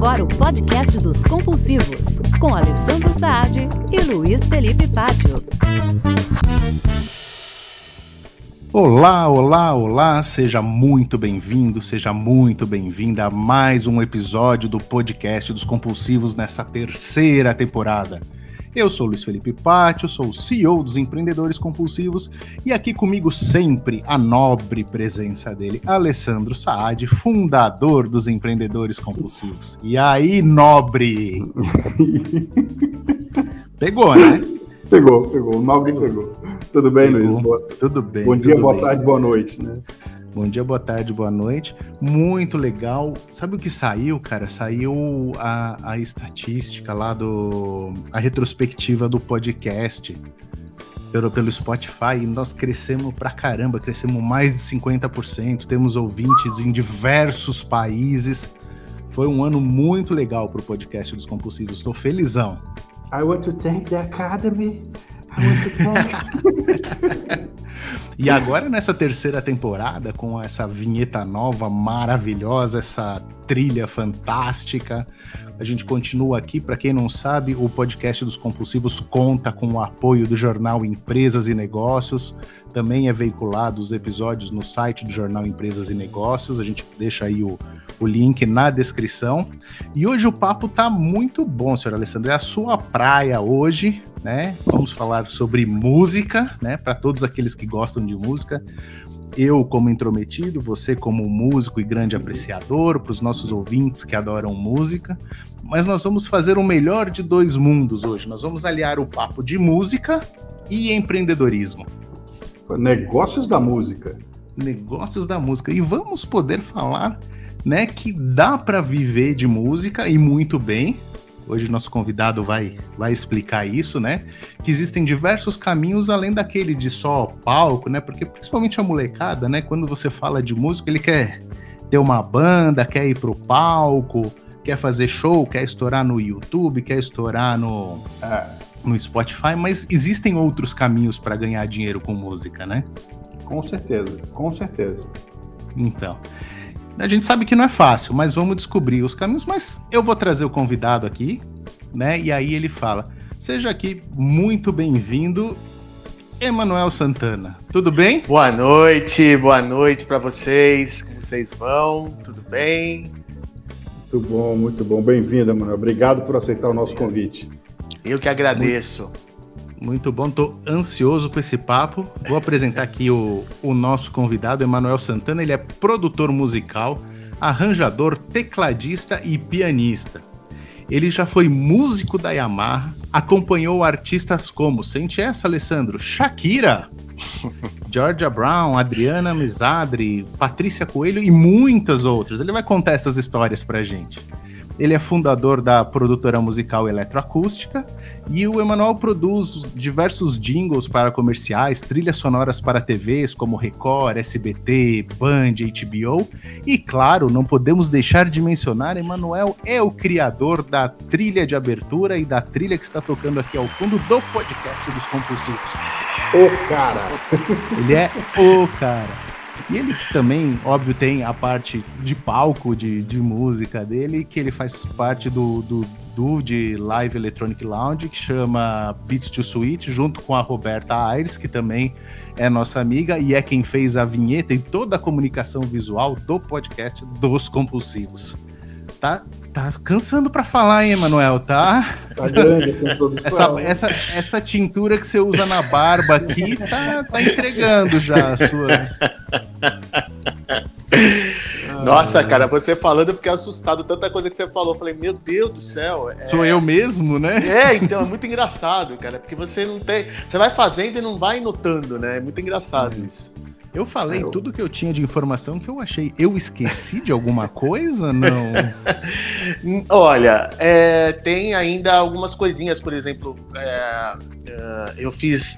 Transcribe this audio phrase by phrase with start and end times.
[0.00, 5.44] agora o podcast dos compulsivos, com Alessandro Saad e Luiz Felipe Pátio.
[8.72, 15.52] Olá, olá, olá, seja muito bem-vindo, seja muito bem-vinda a mais um episódio do podcast
[15.52, 18.22] dos compulsivos nessa terceira temporada.
[18.74, 22.30] Eu sou Luiz Felipe Pátio, sou o CEO dos Empreendedores Compulsivos
[22.64, 29.76] e aqui comigo sempre a nobre presença dele, Alessandro Saad, fundador dos Empreendedores Compulsivos.
[29.82, 31.42] E aí, nobre?
[33.76, 34.40] Pegou, né?
[34.88, 35.56] Pegou, pegou.
[35.56, 36.30] O nobre pegou.
[36.72, 37.30] Tudo bem, pegou.
[37.30, 37.42] Luiz?
[37.42, 37.60] Boa...
[37.80, 38.24] Tudo bem.
[38.24, 38.82] Bom dia, boa bem.
[38.82, 39.74] tarde, boa noite, né?
[40.32, 41.74] Bom dia, boa tarde, boa noite.
[42.00, 43.14] Muito legal.
[43.32, 44.48] Sabe o que saiu, cara?
[44.48, 47.92] Saiu a, a estatística lá do.
[48.12, 50.16] a retrospectiva do podcast
[51.10, 55.66] pelo, pelo Spotify nós crescemos pra caramba, crescemos mais de 50%.
[55.66, 58.50] Temos ouvintes em diversos países.
[59.10, 61.78] Foi um ano muito legal pro podcast dos compulsivos.
[61.78, 62.58] Estou felizão.
[63.12, 64.82] I want to thank the Academy.
[68.22, 75.04] E agora nessa terceira temporada, com essa vinheta nova, maravilhosa, essa trilha fantástica,
[75.58, 76.60] a gente continua aqui.
[76.60, 81.48] Para quem não sabe, o podcast dos compulsivos conta com o apoio do jornal Empresas
[81.48, 82.32] e Negócios.
[82.72, 86.60] Também é veiculado os episódios no site do jornal Empresas e Negócios.
[86.60, 87.58] A gente deixa aí o,
[87.98, 89.44] o link na descrição.
[89.96, 92.30] E hoje o papo tá muito bom, senhor Alessandro.
[92.30, 94.56] É a sua praia hoje, né?
[94.64, 96.76] Vamos falar sobre música, né?
[96.76, 98.62] Para todos aqueles que gostam de música.
[99.36, 104.54] Eu, como intrometido, você, como músico e grande apreciador, para os nossos ouvintes que adoram
[104.54, 105.18] música.
[105.62, 108.28] Mas nós vamos fazer o melhor de dois mundos hoje.
[108.28, 110.20] Nós vamos aliar o papo de música
[110.68, 111.86] e empreendedorismo.
[112.78, 114.18] Negócios da música.
[114.56, 115.72] Negócios da música.
[115.72, 117.18] E vamos poder falar,
[117.64, 120.96] né, que dá para viver de música e muito bem.
[121.50, 124.24] Hoje nosso convidado vai, vai explicar isso, né?
[124.62, 128.00] Que existem diversos caminhos além daquele de só palco, né?
[128.00, 129.60] Porque principalmente a molecada, né?
[129.60, 131.42] Quando você fala de música, ele quer
[131.90, 136.98] ter uma banda, quer ir pro palco, quer fazer show, quer estourar no YouTube, quer
[136.98, 138.46] estourar no, é,
[138.84, 142.84] no Spotify, mas existem outros caminhos para ganhar dinheiro com música, né?
[143.44, 145.02] Com certeza, com certeza.
[145.76, 146.16] Então,
[146.98, 149.46] a gente sabe que não é fácil, mas vamos descobrir os caminhos.
[149.46, 151.40] Mas eu vou trazer o convidado aqui,
[151.94, 152.18] né?
[152.18, 153.06] E aí ele fala:
[153.38, 155.56] Seja aqui muito bem-vindo,
[156.40, 157.56] Emanuel Santana.
[157.72, 158.20] Tudo bem?
[158.26, 161.02] Boa noite, boa noite para vocês.
[161.02, 162.10] Como vocês vão?
[162.24, 163.10] Tudo bem?
[164.12, 165.00] Muito bom, muito bom.
[165.00, 165.76] Bem-vindo, Emanuel.
[165.76, 167.48] Obrigado por aceitar o nosso convite.
[168.04, 169.04] Eu que agradeço.
[169.04, 169.29] Muito...
[169.80, 172.06] Muito bom, tô ansioso com esse papo.
[172.28, 175.42] Vou apresentar aqui o, o nosso convidado, Emanuel Santana.
[175.42, 177.02] Ele é produtor musical,
[177.40, 180.20] arranjador, tecladista e pianista.
[180.90, 185.98] Ele já foi músico da Yamaha, acompanhou artistas como, sente essa, Alessandro?
[185.98, 186.90] Shakira,
[187.90, 192.40] Georgia Brown, Adriana Misadri, Patrícia Coelho e muitas outras.
[192.40, 194.20] Ele vai contar essas histórias pra gente.
[194.80, 197.86] Ele é fundador da produtora musical Eletroacústica
[198.30, 205.06] e o Emanuel produz diversos jingles para comerciais, trilhas sonoras para TVs como Record, SBT,
[205.18, 206.26] Band, HBO.
[206.66, 212.16] E claro, não podemos deixar de mencionar, Emanuel é o criador da trilha de abertura
[212.16, 215.70] e da trilha que está tocando aqui ao fundo do podcast dos compulsivos.
[216.32, 217.06] O cara!
[217.78, 219.29] Ele é o cara.
[219.70, 224.50] E ele também, óbvio, tem a parte de palco, de, de música dele, que ele
[224.50, 225.86] faz parte do, do,
[226.16, 231.36] do de Live Electronic Lounge, que chama Beats to Suite, junto com a Roberta Aires,
[231.36, 231.94] que também
[232.36, 236.40] é nossa amiga e é quem fez a vinheta e toda a comunicação visual do
[236.40, 238.36] podcast dos Compulsivos.
[239.00, 241.40] Tá, tá cansando para falar, hein, Emanuel?
[241.40, 241.94] Tá?
[242.14, 243.58] Tá grande essa introdução.
[243.58, 248.36] Essa, essa, essa tintura que você usa na barba aqui tá, tá entregando já a
[248.36, 248.90] sua.
[251.84, 253.84] Nossa, cara, você falando, eu fiquei assustado.
[253.84, 254.74] Tanta coisa que você falou.
[254.74, 256.10] Eu falei, meu Deus do céu.
[256.10, 256.28] É...
[256.28, 257.46] Sou eu mesmo, né?
[257.46, 259.18] É, então, é muito engraçado, cara.
[259.18, 260.06] Porque você não tem.
[260.28, 262.18] Você vai fazendo e não vai notando, né?
[262.18, 263.06] É muito engraçado hum.
[263.10, 263.32] isso.
[263.72, 264.30] Eu falei eu...
[264.30, 266.12] tudo que eu tinha de informação que eu achei.
[266.18, 268.12] Eu esqueci de alguma coisa?
[268.12, 268.52] Não.
[269.88, 274.14] Olha, é, tem ainda algumas coisinhas, por exemplo, é,
[274.46, 275.56] é, eu fiz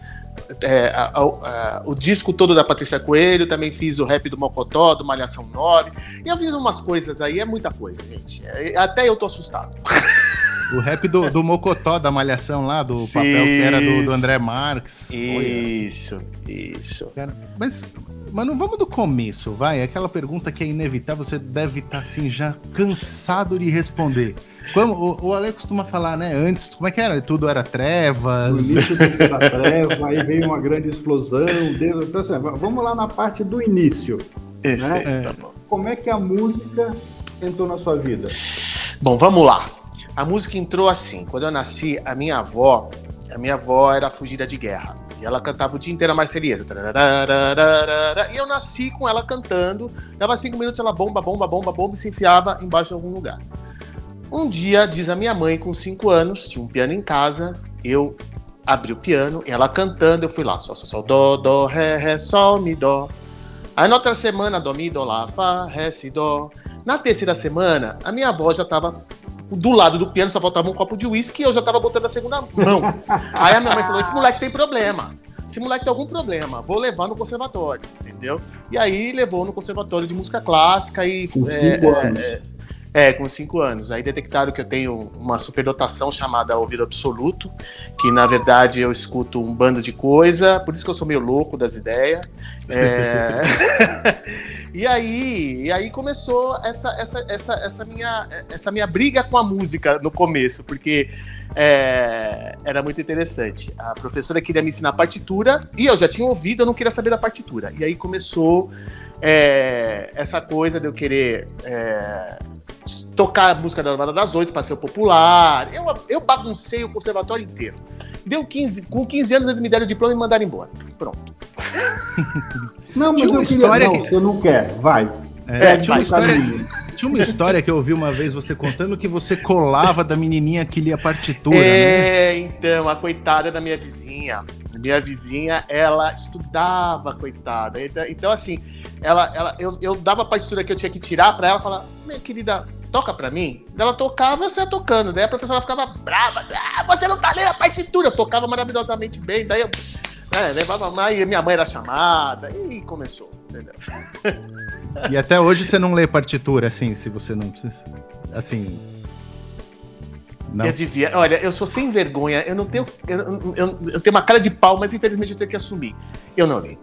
[0.60, 4.94] é, a, a, o disco todo da Patrícia Coelho, também fiz o rap do Mocotó,
[4.94, 5.92] do Malhação 9.
[6.24, 8.42] E eu fiz umas coisas aí, é muita coisa, gente.
[8.46, 9.74] É, até eu tô assustado.
[10.74, 13.12] O rap do, do Mocotó, da Malhação lá, do Sim.
[13.12, 15.08] papel que era do, do André Marques.
[15.10, 15.46] Olha.
[15.46, 16.16] Isso,
[16.48, 17.06] isso.
[17.14, 17.84] Cara, mas,
[18.32, 19.82] mano, vamos do começo, vai.
[19.82, 24.34] Aquela pergunta que é inevitável, você deve estar assim já cansado de responder.
[24.72, 26.34] Como, o, o Ale costuma falar, né?
[26.34, 27.20] Antes, como é que era?
[27.20, 28.54] Tudo era trevas.
[28.54, 31.44] No início do da treva, aí veio uma grande explosão.
[31.78, 34.18] Deus, então, assim, vamos lá na parte do início.
[34.64, 35.22] Isso, Né?
[35.22, 35.52] tá bom.
[35.68, 36.94] Como é que a música
[37.42, 38.30] entrou na sua vida?
[39.02, 39.66] Bom, vamos lá.
[40.14, 41.24] A música entrou assim.
[41.24, 42.90] Quando eu nasci, a minha avó,
[43.32, 44.96] a minha avó era fugida de guerra.
[45.20, 46.66] E ela cantava o dia inteiro a Marselhesa.
[48.32, 49.90] E eu nasci com ela cantando.
[50.18, 53.38] Dava cinco minutos, ela bomba, bomba, bomba, bomba e se enfiava embaixo de algum lugar.
[54.30, 57.52] Um dia, diz a minha mãe, com cinco anos, tinha um piano em casa,
[57.84, 58.16] eu
[58.66, 61.98] abri o piano, e ela cantando, eu fui lá, sol, sol, sol, dó, dó, ré,
[61.98, 63.10] ré, sol, mi, dó.
[63.76, 66.50] Aí na outra semana, dó, mi, dó, lá, fá, ré, si, dó.
[66.84, 69.04] Na terceira semana, a minha avó já tava
[69.56, 72.06] do lado do piano, só faltava um copo de uísque e eu já tava botando
[72.06, 72.80] a segunda mão.
[73.32, 75.10] Aí a minha mãe falou: esse moleque tem problema.
[75.48, 78.40] Esse moleque tem algum problema, vou levar no conservatório, entendeu?
[78.70, 81.28] E aí levou no conservatório de música clássica e.
[81.28, 82.18] Com é, cinco é, anos.
[82.18, 82.42] é,
[82.94, 83.90] é, com cinco anos.
[83.90, 87.50] Aí detectaram que eu tenho uma superdotação chamada ouvido absoluto,
[87.98, 91.20] que na verdade eu escuto um bando de coisa, por isso que eu sou meio
[91.20, 92.26] louco das ideias.
[92.68, 93.42] É...
[94.74, 99.42] e aí, e aí começou essa, essa, essa, essa, minha, essa minha briga com a
[99.42, 101.10] música no começo, porque
[101.54, 103.72] é, era muito interessante.
[103.78, 107.10] A professora queria me ensinar partitura e eu já tinha ouvido, eu não queria saber
[107.10, 107.72] da partitura.
[107.78, 108.70] E aí começou
[109.20, 112.38] é, essa coisa de eu querer é,
[113.14, 115.72] tocar a música da Armada das Oito para ser popular.
[115.72, 117.76] Eu, eu baguncei o conservatório inteiro.
[118.24, 120.70] Deu 15, com 15 anos eles me deram o diploma e me mandaram embora.
[120.98, 121.18] Pronto.
[122.94, 123.66] Não, mas Tinha uma eu queria.
[123.88, 124.68] Não, que- você não quer.
[124.80, 125.10] Vai.
[125.48, 126.66] É, Segue tinha uma história-.
[127.02, 130.64] Tinha uma história que eu ouvi uma vez você contando que você colava da menininha
[130.64, 131.64] que lia partitura, né?
[131.66, 134.44] É, então, a coitada da minha vizinha.
[134.78, 137.84] Minha vizinha, ela estudava, coitada.
[137.84, 138.60] Então, então, assim,
[139.00, 141.62] ela, ela, eu, eu dava a partitura que eu tinha que tirar pra ela e
[141.64, 143.66] falar, minha querida, toca pra mim.
[143.76, 145.12] Ela tocava, eu saia tocando.
[145.12, 146.46] Daí a professora ficava brava.
[146.54, 148.08] Ah, você não tá lendo a partitura.
[148.08, 149.44] Eu tocava maravilhosamente bem.
[149.44, 149.70] Daí eu
[150.38, 152.48] é, levava mais, e minha mãe era chamada.
[152.70, 153.74] E começou, entendeu?
[155.10, 157.74] E até hoje você não lê partitura, assim, se você não precisa.
[158.32, 158.78] Assim.
[160.52, 160.66] Não.
[160.66, 161.10] Eu devia.
[161.14, 162.40] Olha, eu sou sem vergonha.
[162.42, 162.84] Eu não tenho.
[163.08, 163.18] Eu,
[163.56, 165.94] eu- eu tenho uma cara de pau, mas infelizmente eu tenho que assumir.
[166.36, 166.78] Eu não leio.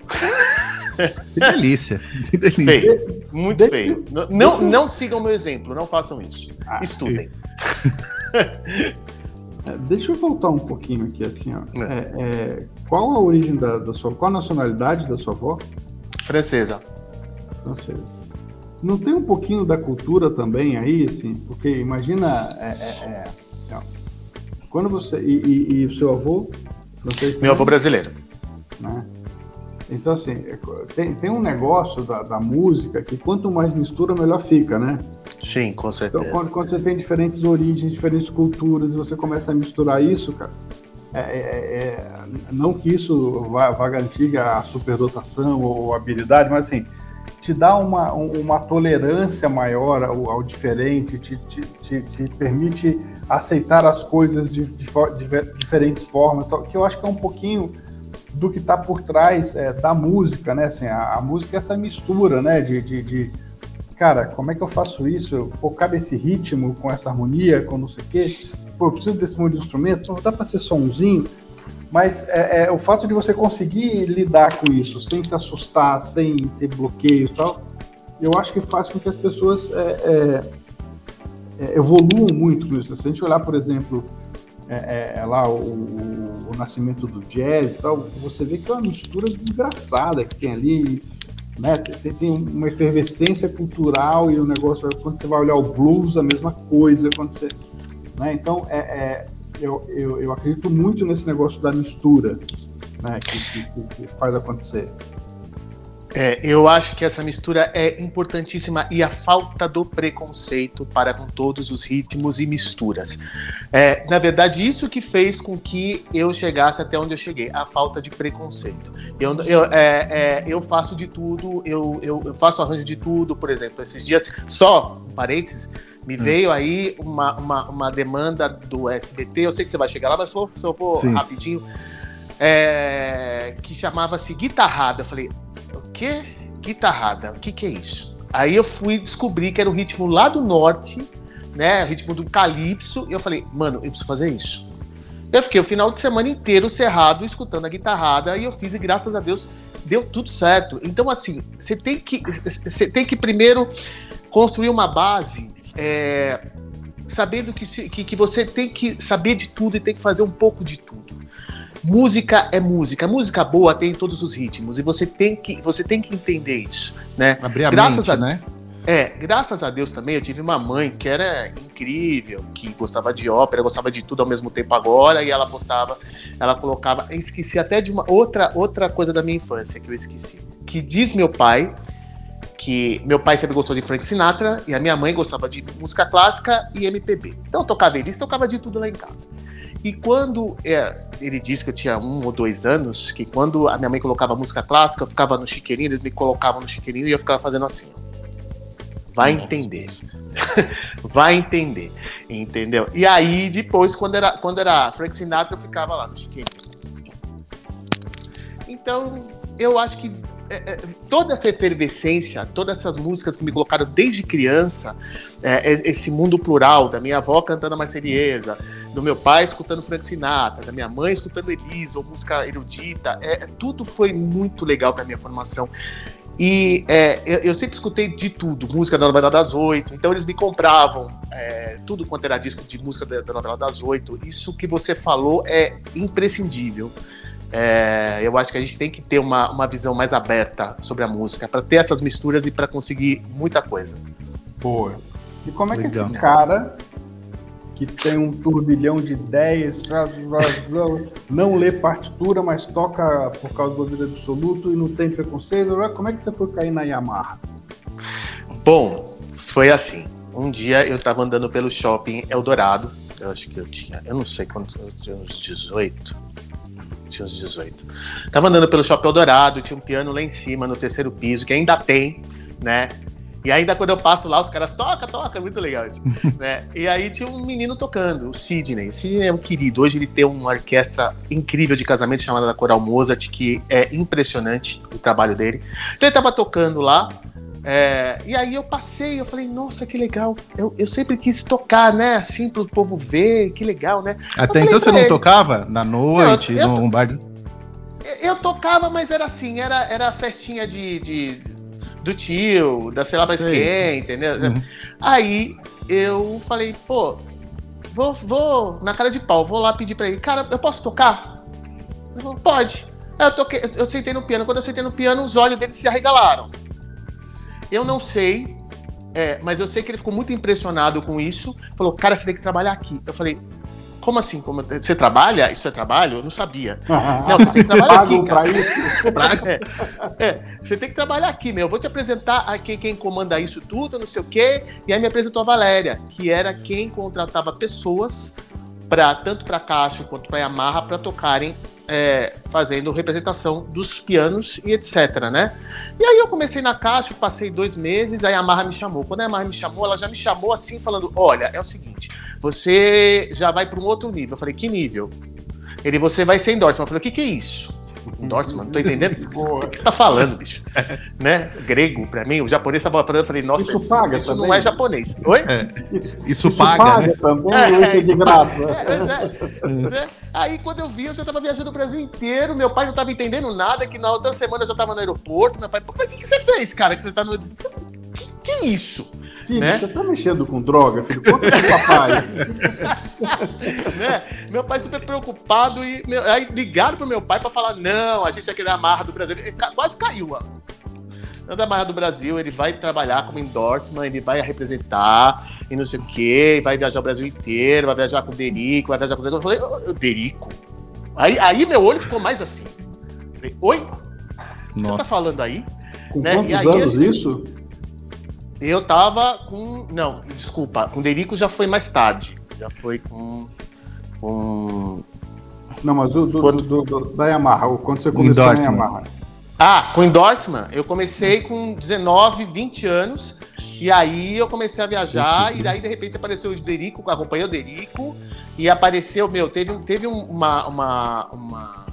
[1.33, 1.99] Que delícia.
[2.29, 2.99] Que delícia.
[2.99, 3.23] Feio.
[3.31, 4.05] Muito Deixa- feio.
[4.11, 5.73] Não, não, não sigam o meu exemplo.
[5.75, 6.49] Não façam isso.
[6.67, 7.29] Ah, Estudem.
[8.33, 11.61] É, Deixa eu voltar um pouquinho aqui, assim, ó.
[11.83, 11.93] É.
[11.93, 14.13] É, é, qual a origem da, da sua.
[14.15, 15.57] Qual a nacionalidade da sua avó?
[16.25, 16.81] Francesa.
[17.75, 18.03] Francesa.
[18.81, 21.33] Não tem um pouquinho da cultura também aí, assim?
[21.35, 22.49] Porque imagina.
[22.59, 23.23] é, é,
[23.73, 23.79] é,
[24.69, 25.19] quando você.
[25.19, 26.49] E, e- e o seu avô?
[27.01, 28.11] Francês Meu avô brasileiro.
[28.79, 29.05] né?
[29.91, 30.57] Então, assim, é
[30.95, 34.97] tem, tem um negócio da, da música que quanto mais mistura, melhor fica, né?
[35.41, 36.25] Sim, com Então, certeza.
[36.25, 40.51] quando, quando você tem diferentes origens, diferentes culturas, e você começa a misturar isso, cara,
[41.11, 42.07] é, é- é-
[42.51, 46.85] não que isso vá, vá garantir a superdotação ou habilidade, mas assim,
[47.41, 52.99] te dá uma, um- uma tolerância maior ao, ao diferente, te, te, te, te permite
[53.29, 57.71] aceitar as coisas de, de de diferentes formas, que eu acho que é um pouquinho
[58.33, 60.65] do que está por trás é, da música, né?
[60.65, 62.61] Assim, a, a música é essa mistura, né?
[62.61, 63.31] de, de, de
[63.95, 65.49] cara, como é que eu faço isso?
[65.59, 68.37] Pô, cabe esse ritmo com essa harmonia, com não sei o quê?
[68.77, 70.11] Pô, eu preciso desse monte de instrumento?
[70.11, 71.25] Não dá para ser somzinho?
[71.91, 76.35] Mas é, é, o fato de você conseguir lidar com isso sem se assustar, sem
[76.57, 77.61] ter bloqueios e tal,
[78.21, 80.43] eu acho que faz com que as pessoas é, é,
[81.65, 82.95] é, evoluam muito com isso.
[82.95, 84.03] Se a gente olhar, por exemplo,
[84.67, 88.81] é, lá o, o- o nascimento do jazz e tal, você vê que é uma
[88.81, 91.03] mistura desgraçada que tem ali,
[91.57, 91.75] né?
[91.77, 96.23] Tem, tem uma efervescência cultural e o negócio, quando você vai olhar o blues, a
[96.23, 97.47] mesma coisa, quando você,
[98.19, 98.33] né?
[98.33, 99.25] Então, é,
[99.61, 102.39] eu, eu, eu acredito muito nesse negócio da mistura,
[103.01, 103.19] né?
[103.19, 104.89] Que, que- que- faz acontecer.
[106.11, 111.27] É, eu acho que essa mistura é importantíssima e a falta do preconceito para com
[111.27, 113.15] todos os ritmos e misturas.
[113.71, 117.63] É, na verdade, isso que fez com que eu chegasse até onde eu cheguei, a
[117.63, 118.91] falta de preconceito.
[119.19, 123.51] Eu, eu, é, é, eu faço de tudo, eu, eu faço arranjo de tudo, por
[123.51, 125.69] exemplo, esses dias, só um parênteses,
[126.09, 130.09] me veio aí uma, uma, uma demanda do SBT, eu sei que você vai chegar
[130.09, 131.13] lá, mas se eu for Sim.
[131.13, 131.63] rapidinho,
[132.39, 135.01] é, que chamava-se Guitarrada.
[135.01, 135.29] Eu falei,
[135.71, 136.23] o quê?
[136.61, 138.17] Guitarrada, o que, que é isso?
[138.33, 140.99] Aí eu fui descobrir que era um ritmo lá do norte,
[141.55, 141.83] né?
[141.83, 143.05] Ritmo do calypso.
[143.07, 144.67] E eu falei, mano, eu preciso fazer isso.
[145.31, 148.79] Eu fiquei o final de semana inteiro cerrado, escutando a guitarrada, e eu fiz, e
[148.79, 149.47] graças a Deus
[149.85, 150.79] deu tudo certo.
[150.81, 152.23] Então, assim, você tem que,
[152.65, 153.69] você tem que primeiro
[154.31, 155.58] construir uma base.
[155.75, 156.39] É,
[157.07, 160.31] sabendo que, que, que você tem que saber de tudo e tem que fazer um
[160.31, 161.17] pouco de tudo.
[161.83, 163.07] Música é música.
[163.07, 166.93] Música boa tem todos os ritmos e você tem que, você tem que entender isso,
[167.17, 167.37] né?
[167.41, 168.41] Abrir a Graças mente, a, né?
[168.85, 173.29] É, graças a Deus também eu tive uma mãe que era incrível, que gostava de
[173.29, 175.97] ópera, gostava de tudo ao mesmo tempo agora, e ela botava,
[176.39, 180.39] ela colocava, esqueci até de uma outra outra coisa da minha infância que eu esqueci.
[180.65, 181.73] Que diz meu pai
[182.59, 186.05] que meu pai sempre gostou de Frank Sinatra e a minha mãe gostava de música
[186.05, 187.33] clássica e MPB.
[187.47, 189.17] Então eu tocava eles, tocava de tudo lá em casa.
[189.81, 193.77] E quando é, ele disse que eu tinha um ou dois anos, que quando a
[193.77, 197.11] minha mãe colocava música clássica, eu ficava no chiqueirinho, eles me colocavam no chiqueirinho e
[197.11, 197.87] eu ficava fazendo assim.
[199.15, 199.89] Vai entender.
[201.01, 201.93] Vai entender.
[202.29, 202.89] Entendeu?
[202.93, 206.69] E aí, depois, quando era, quando era Frank Sinatra, eu ficava lá no chiqueirinho.
[208.67, 210.11] Então, eu acho que
[210.49, 210.77] é, é,
[211.09, 214.95] toda essa efervescência, todas essas músicas que me colocaram desde criança,
[215.43, 218.57] é, esse mundo plural, da minha avó cantando a Marselhesa,
[218.93, 223.47] do meu pai escutando Frank Sinatra, da minha mãe escutando Elisa, ou música erudita, é,
[223.57, 225.69] tudo foi muito legal para minha formação.
[226.39, 230.25] E é, eu, eu, sempre escutei de tudo, música da novela das oito, então eles
[230.25, 234.17] me compravam é, tudo quanto era disco de música da, da novela das oito.
[234.25, 236.91] Isso que você falou é imprescindível.
[237.51, 241.03] É, eu acho que a gente tem que ter uma, uma visão mais aberta sobre
[241.03, 243.95] a música, para ter essas misturas e para conseguir muita coisa.
[244.57, 244.95] Boa.
[245.45, 245.91] E como é Legal.
[245.91, 246.77] que esse cara
[247.79, 249.81] que tem um turbilhão de ideias,
[251.29, 256.09] não lê partitura, mas toca por causa do ouvido absoluto e não tem preconceito, como
[256.09, 257.39] é que você foi cair na Yamaha?
[258.65, 260.05] Bom, foi assim.
[260.33, 264.25] Um dia eu estava andando pelo shopping Eldorado, eu acho que eu tinha, eu não
[264.25, 266.15] sei quantos, eu tinha uns 18,
[267.09, 267.77] tinha uns 18.
[268.31, 271.53] Tava andando pelo Shopping Eldorado, tinha um piano lá em cima, no terceiro piso, que
[271.53, 272.21] ainda tem,
[272.63, 272.89] né?
[273.43, 276.01] E ainda quando eu passo lá, os caras toca, toca, é muito legal isso.
[276.37, 276.63] né?
[276.75, 278.89] E aí tinha um menino tocando, o Sidney.
[278.89, 279.81] O Sidney é um querido.
[279.81, 284.81] Hoje ele tem uma orquestra incrível de casamento chamada da Coral Mozart, que é impressionante
[284.93, 285.61] o trabalho dele.
[285.95, 287.09] Então ele tava tocando lá.
[287.63, 290.35] É, e aí eu passei, eu falei, nossa, que legal.
[290.57, 292.15] Eu, eu sempre quis tocar, né?
[292.15, 294.15] Assim, pro povo ver, que legal, né?
[294.37, 295.65] Até então você não ele, tocava?
[295.69, 297.07] Na noite, não, eu, num bar?
[298.21, 301.41] Eu tocava, mas era assim, era, era festinha de, de
[302.03, 304.35] do tio, da sei lá mais quem, entendeu?
[304.35, 304.63] Uhum.
[305.01, 305.55] Aí
[305.87, 307.17] eu falei, pô,
[307.93, 311.43] vou, vou, na cara de pau, vou lá pedir pra ele, cara, eu posso tocar?
[312.13, 312.87] Ele falou, pode.
[313.17, 315.73] Aí eu, toquei, eu sentei no piano, quando eu sentei no piano, os olhos dele
[315.73, 316.49] se arregalaram.
[317.71, 318.57] Eu não sei,
[319.13, 321.55] é, mas eu sei que ele ficou muito impressionado com isso.
[321.77, 322.99] Falou, cara, você tem que trabalhar aqui.
[323.05, 323.37] Eu falei,
[323.99, 324.41] como assim?
[324.41, 325.51] Como, você trabalha?
[325.51, 326.17] Isso é trabalho?
[326.17, 326.79] Eu não sabia.
[326.87, 328.23] não, você tem que trabalhar aqui.
[328.23, 328.49] Cara.
[328.49, 328.69] Isso.
[330.19, 331.65] É, é, você tem que trabalhar aqui, meu.
[331.65, 334.63] Eu vou te apresentar aqui quem comanda isso tudo, não sei o quê.
[334.87, 338.33] E aí me apresentou a Valéria, que era quem contratava pessoas
[338.87, 341.55] para tanto para Caixa quanto para Yamaha para tocarem
[341.89, 345.57] é, fazendo representação dos pianos e etc, né?
[345.99, 349.03] E aí eu comecei na Caixa, passei dois meses, aí a Yamaha me chamou.
[349.03, 352.09] Quando a Yamaha me chamou, ela já me chamou assim, falando, olha, é o seguinte,
[352.39, 354.35] você já vai para um outro nível.
[354.35, 355.09] Eu falei, que nível?
[355.83, 356.83] Ele, você vai ser endorsement.
[356.83, 357.73] Eu falei, o que, que é isso?
[358.19, 358.65] Endorsement?
[358.65, 360.63] Não tô entendendo o que você tá falando, bicho.
[361.19, 361.51] né?
[361.65, 364.53] Grego, pra mim, o japonês tava falando, eu falei, nossa, isso, isso, paga isso não
[364.53, 365.15] é japonês.
[365.25, 365.39] Oi?
[365.39, 365.69] É.
[366.25, 367.13] Isso, isso, paga, paga né?
[367.21, 368.63] também, é, é de graça.
[368.63, 370.07] É, né?
[370.33, 373.11] Aí quando eu vi, eu já tava viajando o Brasil inteiro, meu pai não tava
[373.11, 376.09] entendendo nada, que na outra semana eu já tava no aeroporto, meu pai, mas o
[376.09, 377.37] que, que você fez, cara, que você tá no...
[377.39, 379.09] Que, que é isso?
[379.49, 379.79] Filho, né?
[379.79, 381.23] você tá mexendo com droga, filho?
[381.23, 382.11] Conta pro papai.
[383.97, 384.21] né?
[384.51, 388.31] Meu pai super preocupado e meu, aí ligaram pro meu pai para falar: não, a
[388.31, 389.35] gente é aquele amarra do Brasil.
[389.35, 390.39] Ele quase caiu, ó.
[391.47, 395.83] Não da Amarra do Brasil, ele vai trabalhar como endorsement, ele vai representar e não
[395.83, 399.15] sei o quê, vai viajar o Brasil inteiro, vai viajar com o Derico, vai viajar
[399.15, 399.47] com o Derico.
[399.47, 400.49] Eu falei, Derico?
[401.15, 402.65] Aí, aí meu olho ficou mais assim.
[403.33, 403.79] falei, oi?
[404.75, 404.91] Nossa.
[404.91, 405.65] Você tá falando aí?
[406.11, 406.35] Com né?
[406.35, 407.17] quantos anos gente...
[407.17, 407.43] isso?
[408.61, 409.87] Eu tava com.
[409.91, 410.87] Não, desculpa.
[410.87, 412.35] Com Derico já foi mais tarde.
[412.57, 413.47] Já foi com.
[414.19, 415.01] com...
[415.83, 416.61] Não, mas do, do, quando...
[416.61, 419.03] do, do, da Yamaha, quando você começou na Yamaha.
[419.57, 423.39] Ah, com endorsement, eu comecei com 19, 20 anos.
[423.79, 427.47] E aí eu comecei a viajar, e daí de repente apareceu o Derico, acompanhei o
[427.47, 428.13] Derico,
[428.57, 431.85] e apareceu, meu, teve, teve uma, uma, uma,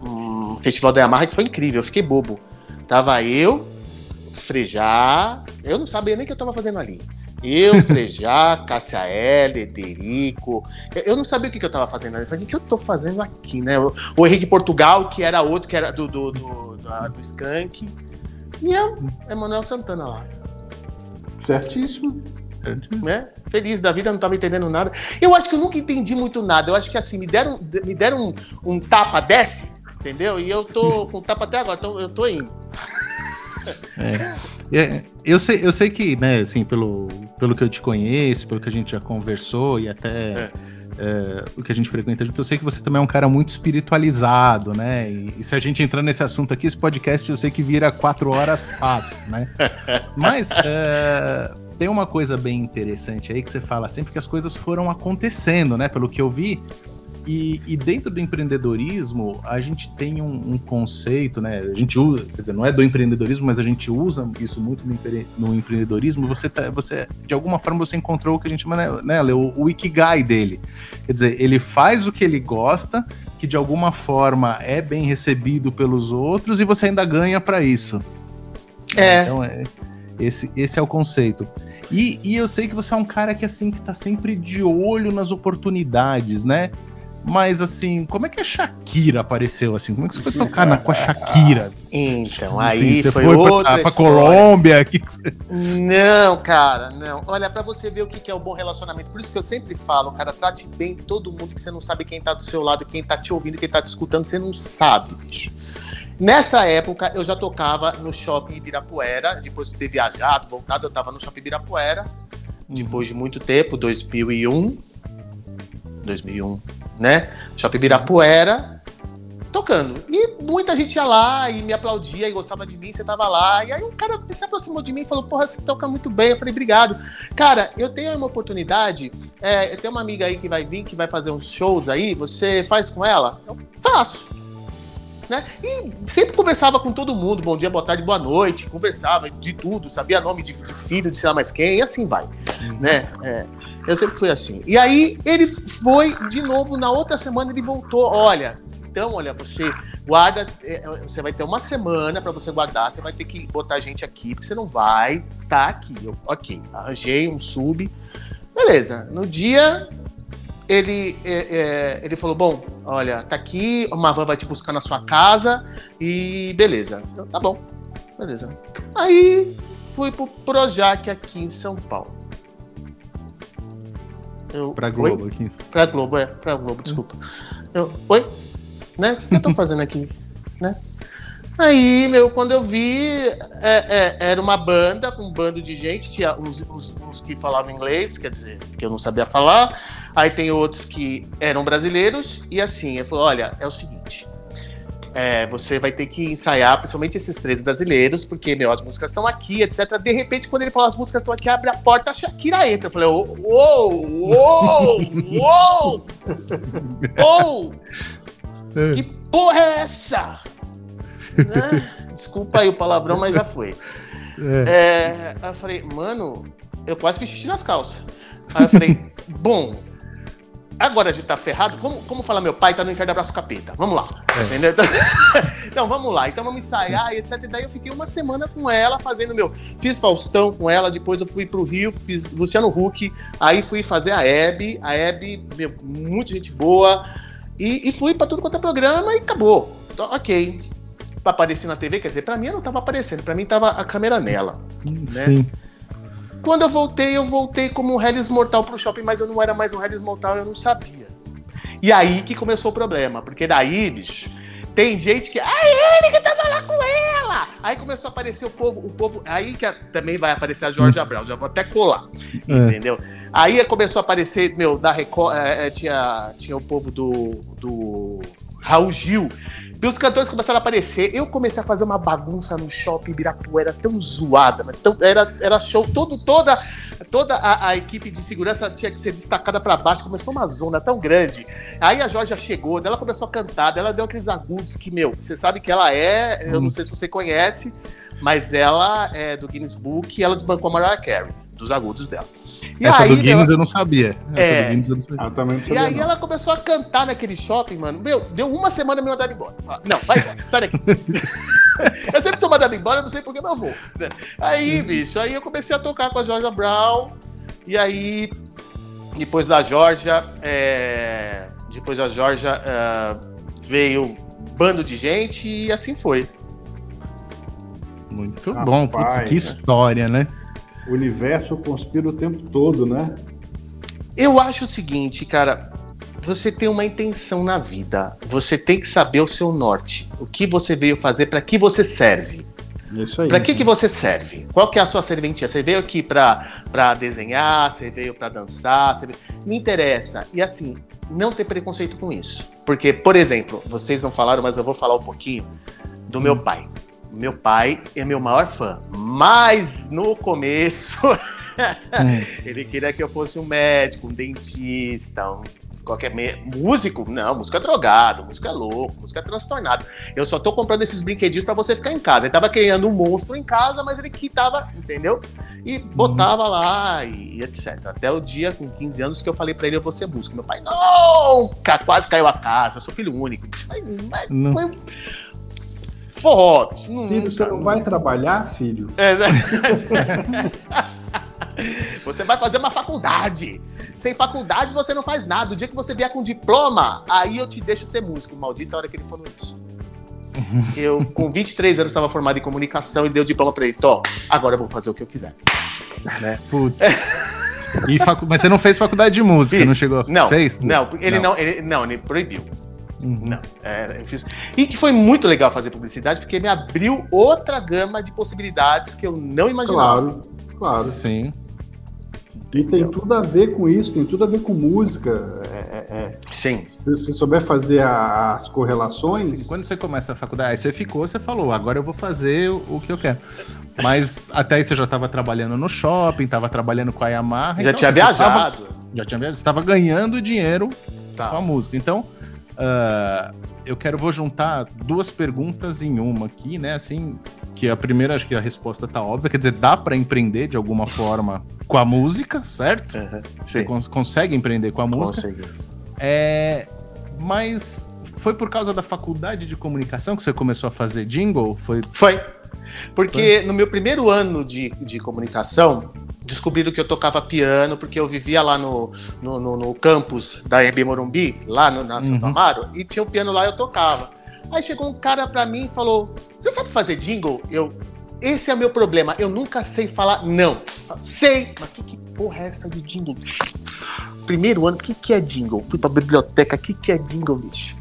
[0.00, 2.38] um festival da Yamaha que foi incrível, eu fiquei bobo.
[2.86, 3.66] Tava eu,
[4.52, 5.44] Frejar.
[5.64, 7.00] Eu não sabia nem o que eu tava fazendo ali.
[7.42, 10.62] Eu, Frejá, Cássia L, Derico.
[11.06, 12.18] Eu não sabia o que, que eu tava fazendo.
[12.18, 13.76] Eu falei, o que eu tô fazendo aqui, né?
[14.14, 17.88] O Henrique Portugal, que era outro, que era do, do, do, do, do Skank.
[18.60, 18.98] E eu,
[19.30, 20.24] Emanuel Santana lá.
[21.46, 22.22] Certíssimo.
[22.62, 23.06] Certíssimo.
[23.06, 23.28] Né?
[23.50, 24.92] Feliz da vida, não tava entendendo nada.
[25.18, 26.70] Eu acho que eu nunca entendi muito nada.
[26.70, 28.34] Eu acho que assim, me deram, me deram um,
[28.74, 30.38] um tapa, desce, entendeu?
[30.38, 32.52] E eu tô com tapa até agora, então eu tô indo.
[33.98, 34.76] É.
[34.76, 35.04] é.
[35.24, 38.68] Eu sei, eu sei que, né, assim, pelo, pelo que eu te conheço, pelo que
[38.68, 40.50] a gente já conversou e até é.
[40.98, 43.48] É, o que a gente frequenta eu sei que você também é um cara muito
[43.48, 45.10] espiritualizado, né?
[45.10, 47.90] E, e, se a gente entrar nesse assunto aqui, esse podcast eu sei que vira
[47.90, 49.48] quatro horas fácil, né?
[50.16, 54.54] Mas é, tem uma coisa bem interessante aí que você fala sempre que as coisas
[54.54, 55.88] foram acontecendo, né?
[55.88, 56.62] Pelo que eu vi,
[57.26, 61.58] e, e, dentro do empreendedorismo, a gente tem um, um, conceito, né?
[61.58, 64.86] A gente usa, quer dizer, não é do empreendedorismo, mas a gente usa isso muito
[64.86, 66.26] no, empre, no empreendedorismo.
[66.26, 69.34] Você, tá, você, de alguma forma, você encontrou o que a gente chama, né, né
[69.34, 70.58] o, o Ikigai dele.
[71.06, 73.06] Quer dizer, ele faz o que ele gosta,
[73.38, 78.00] que de alguma forma é bem recebido pelos outros e você ainda ganha para isso.
[78.96, 79.22] É.
[79.22, 79.62] Então, é,
[80.18, 81.46] esse, esse é o conceito.
[81.90, 84.62] E, e eu sei que você é um cara que, assim, que tá sempre de
[84.62, 86.70] olho nas oportunidades, né?
[87.24, 89.94] Mas assim, como é que a Shakira apareceu assim?
[89.94, 91.72] Como é que você foi tocar na, com a Shakira?
[91.90, 94.84] Então, assim, aí você foi, foi outra pra, pra Colômbia?
[94.84, 95.00] Que...
[95.50, 97.22] Não, cara, não.
[97.26, 99.10] Olha, para você ver o que é o bom relacionamento.
[99.10, 102.04] Por isso que eu sempre falo, cara, trate bem todo mundo que você não sabe
[102.04, 104.52] quem tá do seu lado, quem tá te ouvindo, quem tá te escutando, você não
[104.52, 105.52] sabe, bicho.
[106.18, 111.10] Nessa época, eu já tocava no Shopping Ibirapuera, depois de ter viajado, voltado, eu tava
[111.10, 112.04] no Shopping Ibirapuera,
[112.68, 114.78] depois de muito tempo, 2001,
[116.04, 116.60] 2001,
[117.02, 117.28] né?
[117.56, 118.80] Shopping Ibirapuera,
[119.52, 120.02] tocando.
[120.08, 123.64] E muita gente ia lá e me aplaudia e gostava de mim, você tava lá.
[123.64, 126.30] E aí um cara se aproximou de mim e falou: Porra, você toca muito bem.
[126.30, 126.98] Eu falei: Obrigado.
[127.36, 129.12] Cara, eu tenho uma oportunidade.
[129.40, 132.14] É, eu tenho uma amiga aí que vai vir, que vai fazer uns shows aí.
[132.14, 133.40] Você faz com ela?
[133.46, 134.41] Eu faço.
[135.32, 135.46] Né?
[135.64, 139.88] E sempre conversava com todo mundo, bom dia, boa tarde, boa noite, conversava de tudo,
[139.88, 142.78] sabia nome de, de filho, de sei lá mais quem, e assim vai, uhum.
[142.78, 143.10] né?
[143.22, 143.46] É,
[143.88, 144.60] eu sempre fui assim.
[144.66, 148.56] E aí ele foi de novo na outra semana, ele voltou, olha,
[148.90, 149.72] então, olha, você
[150.06, 153.80] guarda, é, você vai ter uma semana para você guardar, você vai ter que botar
[153.80, 155.96] gente aqui, porque você não vai estar tá aqui.
[156.04, 157.90] Eu, ok, arranjei um sub,
[158.54, 159.08] beleza.
[159.10, 159.88] No dia
[160.68, 164.80] ele, é, é, ele falou: Bom, olha, tá aqui, uma van vai te buscar na
[164.80, 165.64] sua casa
[166.00, 167.02] e beleza.
[167.16, 167.60] Eu, tá bom,
[168.18, 168.48] beleza.
[168.94, 169.56] Aí
[169.94, 172.12] fui pro Projac aqui em São Paulo.
[174.52, 175.50] Eu, pra Globo, aqui.
[175.70, 177.16] Pra Globo, é, pra Globo, desculpa.
[177.72, 178.26] Eu, oi?
[178.98, 179.12] Né?
[179.12, 180.08] O que eu tô fazendo aqui?
[180.62, 180.80] né?
[181.58, 186.34] Aí, meu, quando eu vi, é, é, era uma banda, um bando de gente, tinha
[186.38, 189.78] uns, uns, uns, que falavam inglês, quer dizer, que eu não sabia falar,
[190.16, 194.26] aí tem outros que eram brasileiros, e assim, ele falou, olha, é o seguinte,
[195.14, 199.26] é, você vai ter que ensaiar, principalmente esses três brasileiros, porque, meu, as músicas estão
[199.26, 199.98] aqui, etc.
[200.02, 202.86] De repente, quando ele falou as músicas estão aqui, abre a porta, a Shakira entra.
[202.86, 206.06] Eu falei, uou, uou, uou,
[207.18, 207.72] uou,
[208.96, 210.40] que porra é essa?
[211.36, 211.90] Né?
[212.14, 213.74] Desculpa aí o palavrão, mas já foi.
[214.38, 214.70] É.
[214.70, 216.44] É, aí eu falei, mano,
[216.86, 218.02] eu quase fiz xixi nas calças.
[218.54, 219.76] Aí eu falei, bom,
[220.78, 221.78] agora a gente tá ferrado.
[221.78, 223.74] Como, como fala meu pai, tá no inferno abraço capeta.
[223.76, 224.08] Vamos lá.
[224.38, 224.44] É.
[224.44, 224.74] Entendeu?
[225.72, 226.28] Então vamos lá.
[226.28, 227.44] Então vamos ensaiar e etc.
[227.44, 229.50] E daí eu fiquei uma semana com ela fazendo meu.
[229.80, 234.10] Fiz Faustão com ela, depois eu fui pro Rio, fiz Luciano Huck, aí fui fazer
[234.10, 234.78] a Hebe.
[234.82, 237.06] A Hebe, meu, muita gente boa.
[237.58, 239.74] E, e fui para tudo quanto é programa e acabou.
[239.90, 240.71] Então, ok
[241.22, 243.70] para aparecer na TV, quer dizer, para mim eu não tava aparecendo, para mim tava
[243.70, 245.26] a câmera nela, né?
[245.26, 245.50] Sim.
[246.42, 249.54] Quando eu voltei, eu voltei como um Hellis Mortal pro shopping, mas eu não era
[249.54, 251.06] mais um Hellis Mortal, eu não sabia.
[251.80, 254.28] E aí que começou o problema, porque daí, bicho,
[254.74, 255.38] tem gente que.
[255.38, 257.48] Ah, ele que tava lá com ela!
[257.62, 259.22] Aí começou a aparecer o povo, o povo.
[259.26, 262.08] Aí que também vai aparecer a Georgia Brown, já vou até colar.
[262.48, 262.54] É.
[262.54, 262.98] Entendeu?
[263.32, 265.36] Aí começou a aparecer, meu, da Record.
[265.36, 267.40] É, é, tinha, tinha o povo do.
[267.58, 268.20] do
[268.60, 269.28] Raul Gil.
[269.82, 271.12] E os cantores começaram a aparecer.
[271.12, 275.58] Eu comecei a fazer uma bagunça no shopping Ibirapuera tão zoada, mas tão, era, era
[275.58, 275.84] show.
[275.92, 276.56] Todo, toda
[277.10, 280.04] toda a, a equipe de segurança tinha que ser destacada para baixo.
[280.04, 281.44] Começou uma zona tão grande.
[281.80, 285.36] Aí a Jorge chegou, ela começou a cantar, ela deu aqueles agudos que, meu, você
[285.36, 287.72] sabe que ela é, eu não sei se você conhece,
[288.20, 292.26] mas ela é do Guinness Book e ela desbancou a Mariah Carey, dos agudos dela.
[292.78, 294.16] E Essa aí, do Guinness eu não sabia.
[294.34, 294.72] É.
[294.72, 295.30] Eu não sabia.
[295.30, 296.02] também e aí não.
[296.02, 298.00] ela começou a cantar naquele shopping, mano.
[298.00, 299.54] Meu, deu uma semana me mandaram embora.
[299.84, 300.78] Não, vai embora, sai daqui.
[302.12, 303.74] eu sempre sou mandado embora, não sei por que, mas eu vou.
[304.40, 307.10] Aí, bicho, aí eu comecei a tocar com a Georgia Brown.
[307.66, 308.30] E aí,
[309.16, 313.16] depois da Georgia, é, depois da Georgia é,
[313.62, 314.16] veio um
[314.56, 316.28] bando de gente e assim foi.
[318.10, 320.26] Muito Rapaz, bom, Putz, que história, né?
[320.86, 323.14] O universo conspira o tempo todo, né?
[324.16, 325.72] Eu acho o seguinte, cara,
[326.20, 328.16] você tem uma intenção na vida.
[328.26, 330.08] Você tem que saber o seu norte.
[330.20, 332.46] O que você veio fazer, para que você serve.
[332.92, 333.28] Isso aí.
[333.28, 334.46] Para que, que você serve?
[334.52, 335.48] Qual que é a sua serventia?
[335.48, 339.18] Você veio aqui para desenhar, você veio para dançar, veio...
[339.46, 340.26] me interessa.
[340.32, 340.76] E assim,
[341.10, 342.48] não ter preconceito com isso.
[342.66, 345.46] Porque, por exemplo, vocês não falaram, mas eu vou falar um pouquinho
[346.08, 346.38] do meu hum.
[346.38, 346.68] pai.
[347.14, 348.80] Meu pai é meu maior fã.
[348.90, 350.98] Mas no começo,
[352.44, 355.42] ele queria que eu fosse um médico, um dentista, um
[355.84, 356.34] qualquer me...
[356.56, 359.84] músico, não, música é drogado, música é louco, música é transtornado.
[360.14, 362.26] Eu só tô comprando esses brinquedinhos para você ficar em casa.
[362.26, 365.20] Ele tava criando um monstro em casa, mas ele que tava, entendeu?
[365.64, 367.78] E botava lá e, e, etc.
[367.86, 370.34] Até o dia com 15 anos que eu falei para ele eu vou ser músico.
[370.34, 371.50] Meu pai, não,
[371.84, 373.46] quase caiu a casa, eu sou filho único.
[373.68, 373.84] Mas,
[374.28, 374.70] mas
[376.22, 376.30] não.
[376.30, 376.68] Forró.
[376.76, 378.88] Filho, você não vai trabalhar, filho?
[378.96, 379.28] É, né?
[382.04, 383.60] Você vai fazer uma faculdade.
[383.94, 385.52] Sem faculdade você não faz nada.
[385.52, 388.34] O dia que você vier com diploma, aí eu te deixo ser músico.
[388.34, 389.60] Maldita a hora que ele falou isso.
[390.76, 393.74] Eu, com 23 anos, estava formado em comunicação e dei o diploma para ele.
[393.74, 395.34] Tó, agora eu vou fazer o que eu quiser.
[396.22, 396.38] Né?
[396.50, 396.78] Putz.
[398.02, 398.26] Facu...
[398.26, 399.66] Mas você não fez faculdade de música, Fiz.
[399.66, 400.04] não chegou?
[400.08, 400.58] Não, fez?
[400.60, 402.42] não, ele não, não ele, não, ele proibiu.
[403.02, 403.18] Uhum.
[403.22, 404.24] Não, é, eu fiz.
[404.56, 409.06] E que foi muito legal fazer publicidade, porque me abriu outra gama de possibilidades que
[409.06, 410.02] eu não imaginava.
[410.02, 410.22] Claro,
[410.58, 410.84] claro.
[410.84, 411.32] Sim.
[412.54, 415.40] E tem tudo a ver com isso, tem tudo a ver com música.
[415.50, 416.18] É, é, é.
[416.30, 416.62] Sim.
[416.66, 419.30] Se você souber fazer a, as correlações.
[419.30, 422.50] Sim, quando você começa a faculdade, aí você ficou, você falou, agora eu vou fazer
[422.50, 423.18] o, o que eu quero.
[423.82, 427.62] Mas até aí você já estava trabalhando no shopping, estava trabalhando com a Yamaha.
[427.62, 428.56] Já então, tinha assim, viajado.
[428.56, 430.68] Tava, já tinha viajado, você estava ganhando dinheiro
[431.16, 431.30] tá.
[431.30, 431.74] com a música.
[431.74, 432.04] Então,
[432.62, 433.34] uh,
[433.66, 436.74] eu quero, vou juntar duas perguntas em uma aqui, né?
[436.74, 437.18] Assim,
[437.54, 440.56] que a primeira, acho que a resposta tá óbvia, quer dizer, dá para empreender de
[440.56, 442.96] alguma forma com a música, certo?
[442.96, 445.28] Uhum, Você cons consegue empreender com a música.
[445.28, 445.44] Consegue.
[445.98, 446.66] É,
[447.18, 451.56] mas foi por causa da faculdade de comunicação que você começou a fazer jingle?
[451.56, 451.80] Foi.
[451.92, 452.20] Foi.
[452.94, 453.46] Porque foi?
[453.46, 455.92] no meu primeiro ano de, de comunicação,
[456.24, 460.64] descobriram que eu tocava piano, porque eu vivia lá no, no, no, no campus da
[460.64, 462.28] EB Morumbi, lá no, na Santo uhum.
[462.28, 464.10] Amaro, e tinha um piano lá e eu tocava.
[464.50, 467.40] Aí chegou um cara pra mim e falou: Você sabe fazer jingle?
[467.50, 467.72] Eu.
[468.20, 470.56] Esse é o meu problema, eu nunca sei falar não.
[471.02, 473.16] Sei, mas que, que porra é essa de jingle?
[474.26, 475.60] Primeiro ano, o que, que é jingle?
[475.60, 477.76] Fui pra biblioteca, o que, que é jingle, bicho?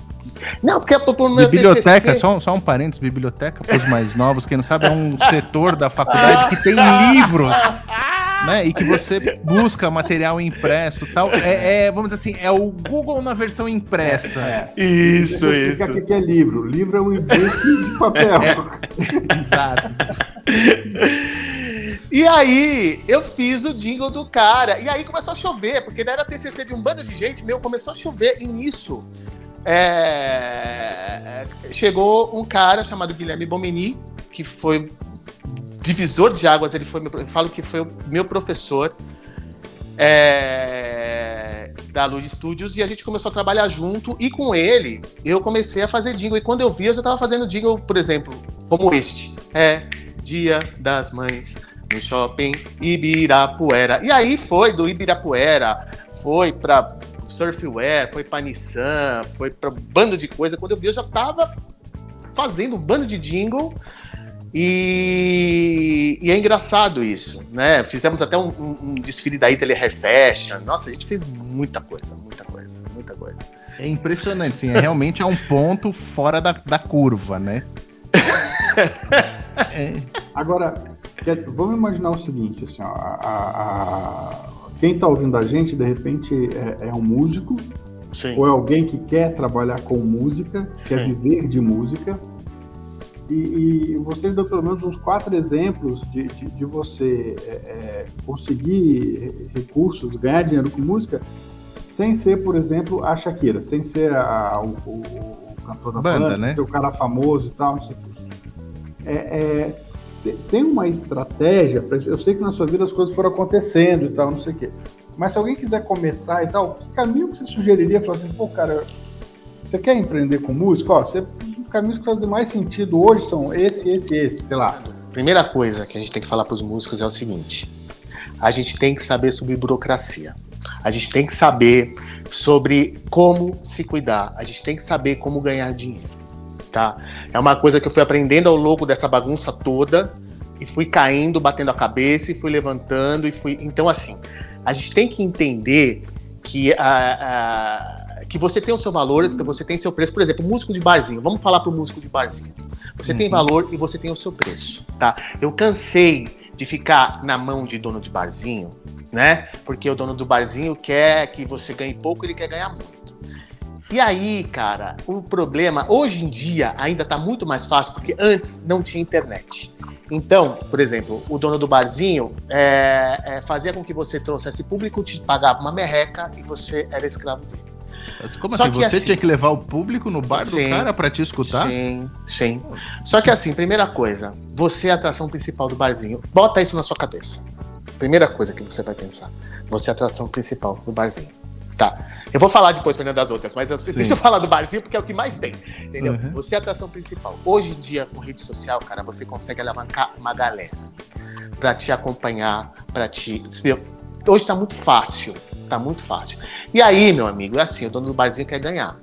[0.61, 4.45] Não, porque é pro meu Biblioteca, só, só um parênteses, biblioteca, para os mais novos,
[4.45, 6.75] quem não sabe, é um setor da faculdade que tem
[7.13, 7.55] livros
[8.45, 8.65] né?
[8.65, 11.31] E que você busca material impresso tal.
[11.33, 14.39] É, é, vamos dizer assim, é o Google na versão impressa.
[14.39, 14.83] É, é.
[14.83, 15.83] Isso, isso.
[15.83, 16.65] Aqui que é livro.
[16.65, 18.41] Livro é um e-book de papel.
[18.41, 19.91] É, exato.
[22.11, 24.79] E aí, eu fiz o jingle do cara.
[24.79, 27.93] E aí começou a chover, porque era TCC de um bando de gente, meu, começou
[27.93, 28.37] a chover.
[28.39, 29.01] E nisso,
[29.65, 31.45] é...
[31.71, 33.97] chegou um cara chamado Guilherme Bomeni,
[34.31, 34.91] que foi
[35.81, 38.95] divisor de águas, ele foi meu, eu falo que foi meu professor
[39.97, 45.41] é, da Luz Studios e a gente começou a trabalhar junto e com ele eu
[45.41, 48.33] comecei a fazer jingle e quando eu vi eu já estava fazendo jingle, por exemplo,
[48.69, 49.83] como este, é
[50.23, 51.55] Dia das Mães
[51.93, 53.99] no shopping Ibirapuera.
[54.03, 55.87] E aí foi do Ibirapuera,
[56.21, 56.97] foi para
[57.31, 60.57] Surfwear, foi para Nissan, foi para bando de coisa.
[60.57, 61.55] Quando eu vi eu já estava
[62.33, 63.75] fazendo um bando de jingle
[64.53, 67.83] e, e, é engraçado isso, né?
[67.85, 70.59] Fizemos até um, um, um desfile da Italy Hair Fashion.
[70.65, 73.37] Nossa, a gente fez muita coisa, muita coisa, muita coisa.
[73.79, 74.69] É impressionante, sim.
[74.69, 77.63] É, realmente é um ponto fora da, da curva, né?
[79.71, 79.93] é.
[80.35, 80.73] Agora,
[81.47, 86.33] vamos imaginar o seguinte, assim, ó, a, a, quem está ouvindo a gente, de repente,
[86.81, 87.55] é, é um músico,
[88.11, 88.35] Sim.
[88.35, 90.87] ou é alguém que quer trabalhar com música, Sim.
[90.89, 92.19] quer viver de música,
[93.29, 98.05] e, e vocês dão pelo menos uns quatro exemplos de, de, de você é, é,
[98.25, 101.21] conseguir recursos, ganhar dinheiro com música,
[101.87, 106.19] sem ser, por exemplo, a Shakira, sem ser a, o, o, o, cantor da banda,
[106.21, 106.55] banda né?
[106.55, 108.11] ser o cara famoso e tal, não sei o que.
[109.05, 109.81] É, é,
[110.49, 114.31] tem uma estratégia, eu sei que na sua vida as coisas foram acontecendo e tal,
[114.31, 114.69] não sei o quê.
[115.17, 117.99] Mas se alguém quiser começar e tal, que caminho que você sugeriria?
[118.01, 118.83] Falar assim, pô, cara,
[119.63, 120.93] você quer empreender com música?
[120.93, 121.25] Ó, você
[121.71, 124.83] caminhos que fazem mais sentido hoje são esse, esse, esse, sei lá.
[125.11, 127.67] Primeira coisa que a gente tem que falar para os músicos é o seguinte:
[128.39, 130.35] a gente tem que saber sobre burocracia.
[130.83, 131.95] A gente tem que saber
[132.29, 134.33] sobre como se cuidar.
[134.35, 136.20] A gente tem que saber como ganhar dinheiro.
[136.71, 136.97] Tá?
[137.33, 140.13] É uma coisa que eu fui aprendendo ao longo dessa bagunça toda
[140.59, 143.57] e fui caindo, batendo a cabeça e fui levantando e fui.
[143.61, 144.17] Então, assim,
[144.63, 146.03] a gente tem que entender
[146.43, 150.13] que, a, a, que você tem o seu valor, você tem seu preço.
[150.13, 151.21] Por exemplo, músico de barzinho.
[151.21, 152.53] Vamos falar para o músico de barzinho.
[152.95, 153.17] Você uhum.
[153.17, 155.15] tem valor e você tem o seu preço, tá?
[155.41, 158.69] Eu cansei de ficar na mão de dono de barzinho,
[159.11, 159.49] né?
[159.65, 163.00] Porque o dono do barzinho quer que você ganhe pouco, ele quer ganhar muito.
[163.91, 168.61] E aí, cara, o problema, hoje em dia, ainda está muito mais fácil, porque antes
[168.65, 169.73] não tinha internet.
[170.09, 175.03] Então, por exemplo, o dono do barzinho é, é, fazia com que você trouxesse público,
[175.03, 177.63] te pagava uma merreca e você era escravo dele.
[178.21, 178.73] Mas como Só assim?
[178.73, 181.67] Você assim, tinha que levar o público no bar sim, do cara para te escutar?
[181.67, 182.61] Sim, sim.
[183.03, 186.21] Só que assim, primeira coisa, você é a atração principal do barzinho.
[186.33, 187.43] Bota isso na sua cabeça.
[187.99, 189.29] Primeira coisa que você vai pensar.
[189.69, 191.40] Você é a atração principal do barzinho.
[191.77, 191.97] Tá.
[192.33, 194.95] Eu vou falar depois, Fernando, das outras, mas eu, deixa eu falar do barzinho porque
[194.95, 195.53] é o que mais tem.
[195.83, 196.13] Entendeu?
[196.13, 196.31] Uhum.
[196.31, 197.37] Você é a atração principal.
[197.43, 200.77] Hoje em dia, com rede social, cara, você consegue alavancar uma galera
[201.59, 203.43] para te acompanhar, para te.
[204.25, 205.33] Hoje tá muito fácil.
[205.67, 206.39] Tá muito fácil.
[206.73, 208.97] E aí, meu amigo, é assim, o dono do barzinho quer ganhar.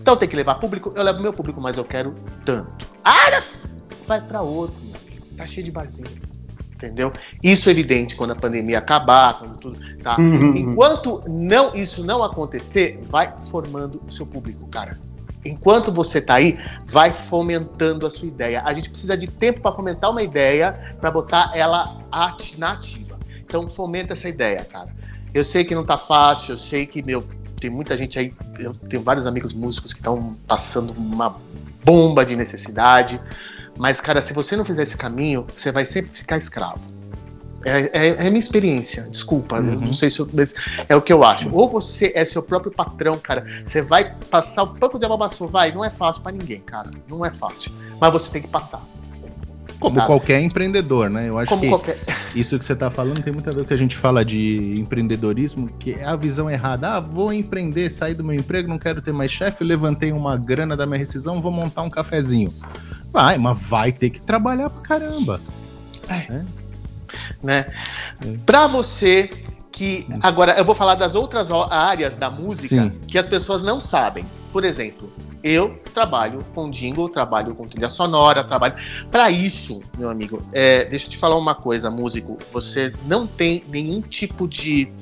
[0.00, 2.14] Então tem que levar público, eu levo meu público, mas eu quero
[2.44, 2.86] tanto.
[3.02, 3.42] Ah,
[4.06, 5.36] vai para outro, meu amigo.
[5.36, 6.33] Tá cheio de barzinho
[6.84, 7.12] entendeu?
[7.42, 10.16] Isso é evidente quando a pandemia acabar, quando tudo, tá?
[10.18, 10.56] Uhum.
[10.56, 14.98] Enquanto não isso não acontecer, vai formando o seu público, cara.
[15.44, 18.62] Enquanto você tá aí, vai fomentando a sua ideia.
[18.64, 21.98] A gente precisa de tempo para fomentar uma ideia, para botar ela
[22.56, 23.18] na ativa.
[23.44, 24.88] Então fomenta essa ideia, cara.
[25.34, 27.22] Eu sei que não tá fácil, eu sei que meu
[27.60, 31.36] tem muita gente aí, eu tenho vários amigos músicos que estão passando uma
[31.82, 33.20] bomba de necessidade.
[33.78, 36.80] Mas, cara, se você não fizer esse caminho, você vai sempre ficar escravo.
[37.64, 39.80] É, é, é minha experiência, desculpa, uhum.
[39.80, 40.28] não sei se eu,
[40.86, 41.48] é o que eu acho.
[41.50, 45.72] Ou você é seu próprio patrão, cara, você vai passar o pano de ababaçou, vai,
[45.72, 48.84] não é fácil para ninguém, cara, não é fácil, mas você tem que passar.
[49.80, 51.28] Como qualquer empreendedor, né?
[51.28, 51.98] Eu acho Como que qualquer...
[52.34, 54.24] isso que você está falando tem muito a ver com o que a gente fala
[54.24, 56.94] de empreendedorismo, que é a visão errada.
[56.94, 60.76] Ah, vou empreender, sair do meu emprego, não quero ter mais chefe, levantei uma grana
[60.76, 62.50] da minha rescisão, vou montar um cafezinho.
[63.14, 65.40] Vai, mas vai ter que trabalhar pra caramba.
[66.08, 66.14] É.
[66.14, 66.44] é.
[67.40, 67.66] Né?
[68.20, 68.36] É.
[68.44, 69.30] Pra você
[69.70, 70.04] que.
[70.20, 72.90] Agora, eu vou falar das outras áreas da música Sim.
[73.06, 74.26] que as pessoas não sabem.
[74.52, 75.12] Por exemplo,
[75.44, 78.74] eu trabalho com jingle, trabalho com trilha sonora, trabalho.
[79.12, 82.36] Para isso, meu amigo, é, deixa eu te falar uma coisa, músico.
[82.52, 84.92] Você não tem nenhum tipo de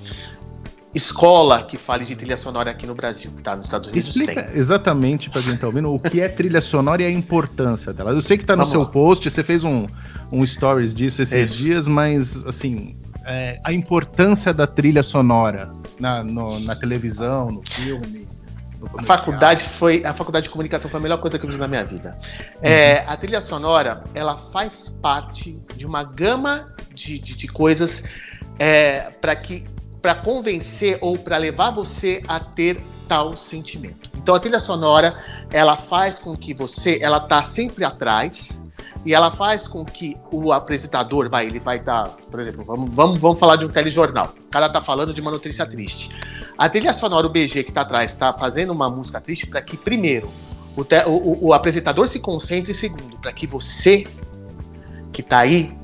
[0.94, 3.56] escola que fale de trilha sonora aqui no Brasil, tá?
[3.56, 4.58] Nos Estados Unidos Explica tem.
[4.58, 8.10] exatamente para quem tá ouvindo o que é trilha sonora e a importância dela.
[8.10, 8.88] Eu sei que tá no Vamos seu lá.
[8.88, 9.86] post, você fez um,
[10.30, 11.58] um stories disso esses Isso.
[11.58, 18.28] dias, mas assim, é, a importância da trilha sonora na, no, na televisão, no filme.
[18.98, 21.68] a faculdade foi a faculdade de comunicação foi a melhor coisa que eu fiz na
[21.68, 22.18] minha vida.
[22.56, 22.60] Uhum.
[22.62, 28.02] É, a trilha sonora ela faz parte de uma gama de, de, de coisas
[28.58, 29.64] é, para que
[30.02, 34.10] para convencer ou para levar você a ter tal sentimento.
[34.16, 35.16] Então a trilha sonora,
[35.50, 38.60] ela faz com que você, ela tá sempre atrás
[39.06, 43.18] e ela faz com que o apresentador, vai, ele vai dar, por exemplo, vamos, vamos,
[43.18, 44.34] vamos falar de um telejornal.
[44.46, 46.10] O cara tá falando de uma notícia triste.
[46.58, 49.76] A trilha sonora, o BG que tá atrás, tá fazendo uma música triste para que
[49.76, 50.28] primeiro
[50.76, 54.06] o, te, o, o apresentador se concentre e segundo, para que você
[55.12, 55.76] que tá aí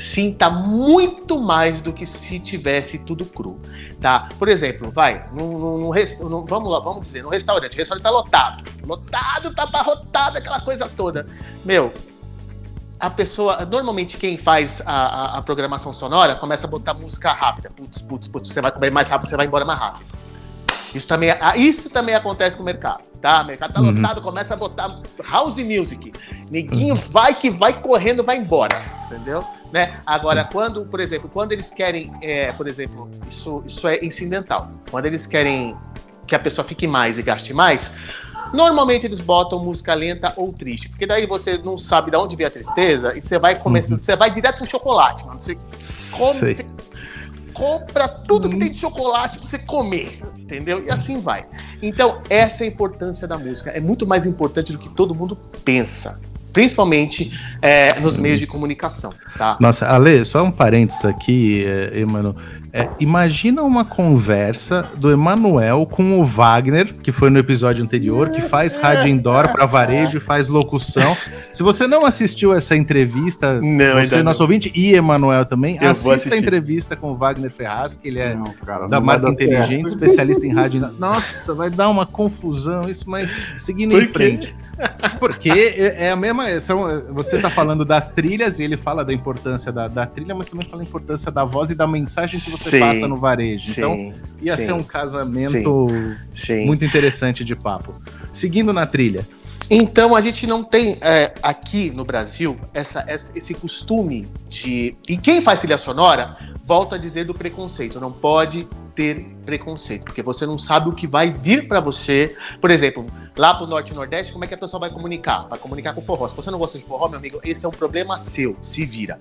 [0.00, 3.60] sinta muito mais do que se tivesse tudo cru,
[4.00, 4.28] tá?
[4.38, 5.92] Por exemplo, vai, num, num,
[6.28, 10.60] num, vamos lá, vamos dizer, no restaurante, o restaurante tá lotado, lotado, tá abarrotado, aquela
[10.60, 11.26] coisa toda.
[11.64, 11.92] Meu,
[12.98, 17.70] a pessoa, normalmente quem faz a, a, a programação sonora começa a botar música rápida,
[17.70, 20.24] putz, putz, putz, você vai comer mais rápido, você vai embora mais rápido.
[20.94, 23.42] Isso também, isso também acontece com o mercado, tá?
[23.42, 23.90] O mercado tá uhum.
[23.90, 24.96] lotado, começa a botar
[25.28, 26.12] house music.
[26.50, 27.00] Neguinho uhum.
[27.10, 29.44] vai que vai correndo, vai embora, entendeu?
[29.72, 30.00] Né?
[30.06, 34.70] Agora, quando, por exemplo, quando eles querem, é, por exemplo, isso, isso é incidental.
[34.90, 35.76] Quando eles querem
[36.26, 37.90] que a pessoa fique mais e gaste mais,
[38.52, 42.46] normalmente eles botam música lenta ou triste, porque daí você não sabe de onde vem
[42.46, 44.00] a tristeza e você vai começar, uhum.
[44.02, 45.40] você vai direto pro chocolate, mano.
[45.40, 45.58] Você
[46.12, 46.66] come, você
[47.52, 50.84] compra tudo que tem de chocolate pra você comer, entendeu?
[50.84, 51.44] E assim vai.
[51.80, 53.70] Então, essa é a importância da música.
[53.70, 56.18] É muito mais importante do que todo mundo pensa
[56.54, 59.12] principalmente é, nos meios de comunicação.
[59.36, 59.58] Tá?
[59.60, 62.34] Nossa, Ale, só um parênteses aqui, é, Emmanuel.
[62.76, 68.42] É, imagina uma conversa do Emanuel com o Wagner, que foi no episódio anterior, que
[68.42, 71.16] faz rádio indoor para varejo e faz locução.
[71.52, 74.46] Se você não assistiu essa entrevista, Não, você, nosso não.
[74.46, 78.34] ouvinte, e Emanuel também, Eu assista a entrevista com o Wagner Ferraz, que ele é
[78.34, 80.02] Não, cara, da marca inteligente, certo.
[80.04, 80.78] especialista em rádio.
[80.78, 80.94] indoor.
[80.98, 84.12] Nossa, vai dar uma confusão isso, mas seguindo Por em quê?
[84.12, 84.56] frente.
[85.20, 86.58] Porque é é a mesma.
[86.60, 90.48] São, você tá falando das trilhas e ele fala da importância da, da trilha, mas
[90.48, 93.70] também fala da importância da voz e da mensagem que você Sim, passa no varejo.
[93.72, 95.86] Então, Sim, ia sim, ser um casamento
[96.64, 97.94] muito interessante de papo.
[98.32, 99.26] Seguindo na trilha.
[99.70, 104.94] Então a gente não tem é, aqui no Brasil essa- esse costume de.
[105.08, 107.98] E quem faz trilha sonora, volta a dizer do preconceito.
[107.98, 112.36] Não pode ter preconceito, porque você não sabe o que vai vir para você.
[112.60, 115.48] Por exemplo, lá pro Norte e Nordeste, como é que a pessoa vai comunicar?
[115.48, 116.28] Vai comunicar com forró.
[116.28, 118.54] Se você não gosta de forró, meu amigo, esse é um problema seu.
[118.62, 119.18] Se vira.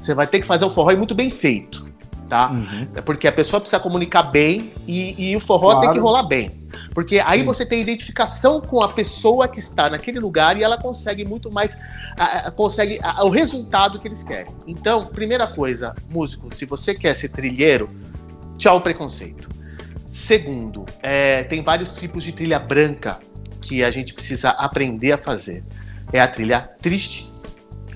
[0.00, 1.84] Você vai ter que fazer o forró e muito bem feito,
[2.28, 2.50] tá?
[2.94, 5.80] É porque a pessoa precisa comunicar bem e, e o forró Claro.
[5.80, 6.50] tem que rolar bem.
[6.92, 7.46] Porque aí Sim.
[7.46, 11.76] você tem identificação com a pessoa que está naquele lugar e ela consegue muito mais.
[12.18, 14.52] a- a- consegue a- o resultado que eles querem.
[14.66, 17.88] Então, primeira coisa, músico, se você quer ser trilheiro,
[18.58, 19.48] tchau preconceito.
[20.06, 23.18] Segundo, é, tem vários tipos de trilha branca
[23.60, 25.64] que a gente precisa aprender a fazer.
[26.12, 27.28] É a trilha triste,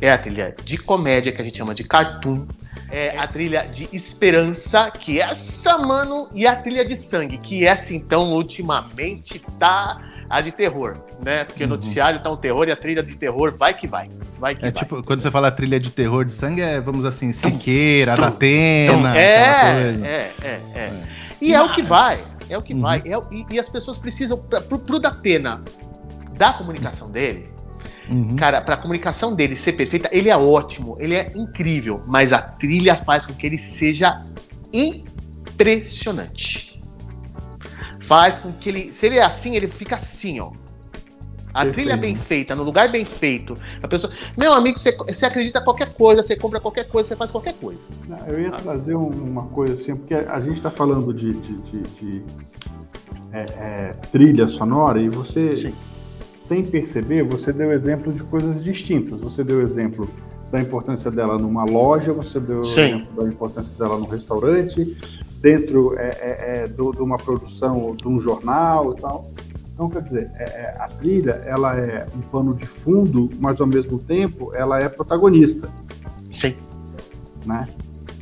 [0.01, 2.45] é a trilha de comédia, que a gente chama de cartoon,
[2.91, 7.65] é a trilha de esperança, que é essa, mano, e a trilha de sangue, que
[7.67, 11.45] essa, então, ultimamente tá a de terror, né?
[11.45, 11.71] Porque o Uhum.
[11.73, 14.09] noticiário tá um terror e a trilha de terror vai que vai.
[14.39, 14.83] Vai que É vai.
[14.83, 19.11] tipo, quando você fala trilha de terror de sangue, é, vamos assim, Siqueira, da Atena,
[19.11, 20.07] aquela é, coisa.
[20.07, 20.93] é, é, é.
[21.43, 22.25] E é o que vai.
[22.49, 22.81] É o que Uhum.
[22.81, 23.03] vai.
[23.05, 25.63] É o- e, e as pessoas precisam, pra, pro, pro Datena,
[26.37, 27.50] da comunicação dele,
[28.11, 28.35] Uhum.
[28.37, 32.97] cara, pra comunicação dele ser perfeita, ele é ótimo, ele é incrível, mas a trilha
[33.05, 34.25] faz com que ele seja
[34.73, 36.81] impressionante.
[38.01, 38.95] Faz com que ele.
[38.95, 40.51] Se ele é assim, ele fica assim, ó.
[41.53, 41.75] A Perfeito.
[41.75, 43.57] trilha bem feita, no lugar bem feito.
[43.83, 44.13] A pessoa.
[44.39, 47.81] Meu amigo, você, você acredita qualquer coisa, você compra qualquer coisa, você faz qualquer coisa.
[48.09, 51.61] Não, Eu ia trazer um- uma coisa assim, porque a gente está falando de, de-
[51.63, 52.23] de- de,
[53.33, 55.75] é, é, trilha sonora e você, Sim.
[56.51, 59.21] Sem perceber, você deu exemplo de coisas distintas.
[59.21, 60.11] Você deu exemplo
[60.51, 62.81] da importância dela numa loja, você deu Sim.
[62.81, 64.97] exemplo da importância dela num restaurante,
[65.41, 69.31] dentro é, é, é, do- de uma produção de um jornal e tal.
[69.73, 73.67] Então, quer dizer, é, é, a trilha ela é um pano de fundo, mas ao
[73.69, 75.69] mesmo tempo ela é protagonista,
[76.33, 76.57] Sim.
[77.47, 77.69] né?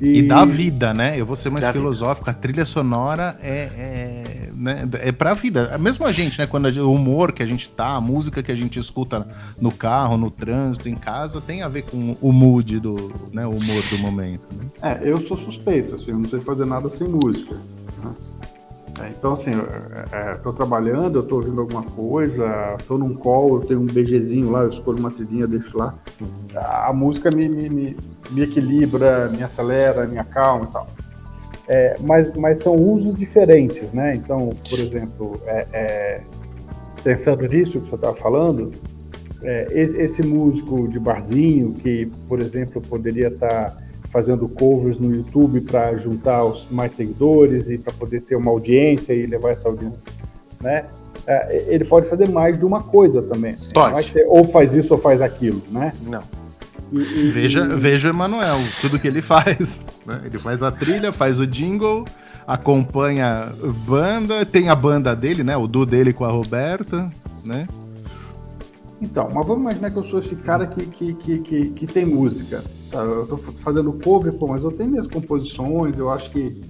[0.00, 1.20] E dá vida, né?
[1.20, 2.30] Eu vou ser mais filosófico.
[2.30, 5.76] A trilha sonora é, é, né, é pra vida.
[5.78, 6.46] Mesmo a gente, né?
[6.46, 9.26] Quando gente- o humor que a gente tá, a música que a gente escuta
[9.60, 13.46] no carro, no trânsito, em casa, tem a ver com o mood do, né?
[13.46, 14.42] O humor do momento.
[14.52, 14.68] Né?
[14.82, 17.54] É, eu sou suspeito, assim, eu não sei fazer nada sem música.
[18.04, 18.12] né?
[19.08, 19.66] É, então, assim, eu
[20.12, 24.62] é, é, trabalhando, tô ouvindo alguma coisa, tô num call, eu tenho um BGzinho lá,
[24.62, 25.94] eu escolho uma trilhinha, deixo lá.
[26.54, 27.96] A, a música me, me,
[28.30, 30.86] me, equilibra, me acelera, me acalma e tal.
[31.66, 34.14] É, mas, mas são usos diferentes, né?
[34.14, 36.22] Então, por exemplo, é, é,
[37.02, 38.72] pensando nisso que você estava falando,
[39.42, 43.76] é, esse, esse músico de barzinho que, por exemplo, poderia estar
[44.10, 49.12] fazendo covers no YouTube para juntar os mais seguidores e para poder ter uma audiência
[49.12, 49.98] e levar essa audiência,
[50.60, 50.86] né?
[51.26, 53.54] É, ele pode fazer mais de uma coisa também.
[53.74, 54.04] Pode.
[54.10, 55.92] Ser ou faz isso ou faz aquilo, né?
[56.06, 56.22] Não.
[56.90, 59.82] E- e- Veja, e- veja o Emanuel, tudo que ele faz.
[60.06, 60.22] né?
[60.24, 62.06] Ele faz a trilha, faz o jingle,
[62.46, 63.52] acompanha
[63.86, 65.54] banda, tem a banda dele, né?
[65.54, 67.12] O Du dele com a Roberta,
[67.44, 67.68] né?
[69.02, 72.04] Então, mas vamos imaginar que eu sou esse cara que, que, que, que, que tem
[72.06, 72.62] música.
[72.90, 72.98] Tá?
[73.02, 76.60] Eu fa- fazendo cover, pô, mas eu tenho minhas composições, eu acho que.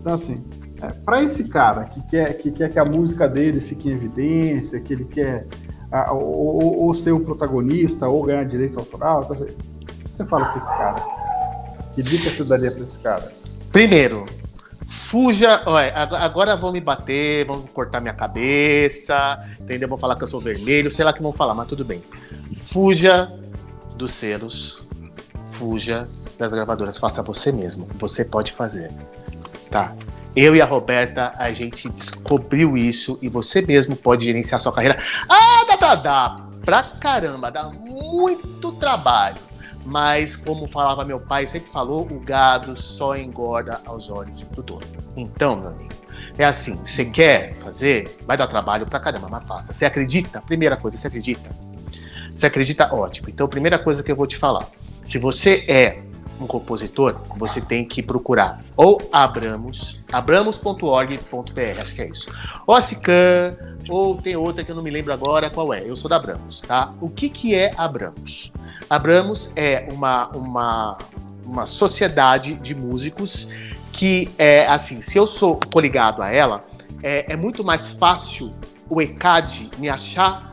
[0.00, 0.36] Então, assim,
[0.80, 4.80] é, para esse cara que quer, que quer que a música dele fique em evidência,
[4.80, 5.46] que ele quer
[5.90, 9.56] ah, ou, ou- ser o protagonista, ou ganhar direito autoral, então, assim,
[10.12, 11.18] você fala pra esse cara.
[11.94, 13.32] Que dica você daria pra esse cara?
[13.72, 14.24] Primeiro,
[14.88, 15.62] fuja.
[16.20, 19.88] Agora vão me bater, vão cortar minha cabeça, entendeu?
[19.88, 22.02] Vão falar que eu sou vermelho, sei lá que vão falar, mas tudo bem.
[22.62, 23.32] Fuja
[23.96, 24.86] dos selos,
[25.58, 27.88] fuja das gravadoras, faça você mesmo.
[27.98, 28.90] Você pode fazer.
[29.70, 29.94] Tá?
[30.36, 34.98] Eu e a Roberta, a gente descobriu isso e você mesmo pode gerenciar sua carreira.
[35.28, 39.36] Ah, dá, dá, dá pra caramba, dá muito trabalho.
[39.84, 44.82] Mas, como falava meu pai, sempre falou, o gado só engorda aos olhos do dono.
[45.16, 45.94] Então, meu amigo,
[46.36, 49.72] é assim, você quer fazer, vai dar trabalho pra caramba, mas faça.
[49.72, 50.42] Você acredita?
[50.42, 51.48] Primeira coisa, você acredita?
[52.34, 52.94] Você acredita?
[52.94, 53.28] Ótimo.
[53.30, 54.68] Então, primeira coisa que eu vou te falar.
[55.08, 56.02] Se você é
[56.38, 62.26] um compositor, você tem que procurar ou Abramos, abramos.org.br, acho que é isso.
[62.66, 63.56] Ou a Cican,
[63.88, 65.82] ou tem outra que eu não me lembro agora qual é.
[65.82, 66.90] Eu sou da Abramos, tá?
[67.00, 68.52] O que, que é Abramos?
[68.90, 70.98] Abramos é uma, uma,
[71.42, 73.48] uma sociedade de músicos
[73.90, 76.62] que é assim, se eu sou coligado a ela,
[77.02, 78.50] é, é muito mais fácil
[78.90, 80.52] o ECAD me achar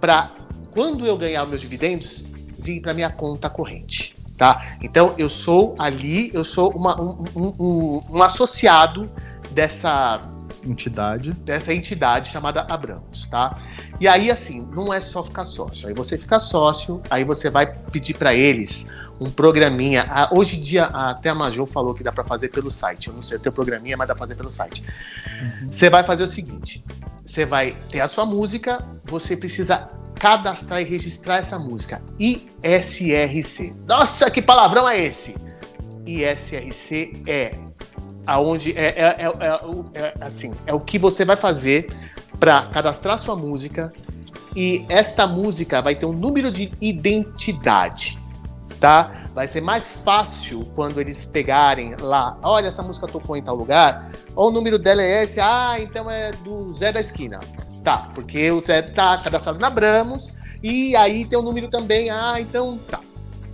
[0.00, 0.32] para
[0.72, 2.23] quando eu ganhar meus dividendos
[2.64, 4.76] vir para minha conta corrente, tá?
[4.82, 9.10] Então eu sou ali, eu sou uma, um, um, um, um associado
[9.50, 10.20] dessa
[10.64, 11.32] entidade.
[11.32, 13.58] Dessa entidade chamada Abramos, tá?
[14.00, 15.86] E aí, assim, não é só ficar sócio.
[15.86, 18.86] Aí você fica sócio, aí você vai pedir para eles
[19.20, 20.06] um programinha.
[20.08, 23.08] Ah, hoje em dia, até a Major falou que dá para fazer pelo site.
[23.08, 24.82] Eu não sei o teu programinha, mas dá para fazer pelo site.
[25.40, 25.72] Uhum.
[25.72, 26.84] Você vai fazer o seguinte:
[27.24, 29.86] você vai ter a sua música, você precisa
[30.24, 32.02] cadastrar e registrar essa música.
[32.18, 33.74] ISRC.
[33.86, 35.34] Nossa, que palavrão é esse?
[36.06, 37.54] ISRC é
[38.26, 41.94] aonde é, é, é, é, é assim é o que você vai fazer
[42.40, 43.92] para cadastrar sua música
[44.56, 48.18] e esta música vai ter um número de identidade
[48.80, 49.28] tá?
[49.34, 54.10] Vai ser mais fácil quando eles pegarem lá, olha, essa música tocou em tal lugar,
[54.36, 57.40] ou o número dela é esse, ah, então é do Zé da Esquina.
[57.84, 60.32] Tá, porque o Zé tá cadastrado na Bramos,
[60.62, 62.98] e aí tem o um número também, ah, então tá.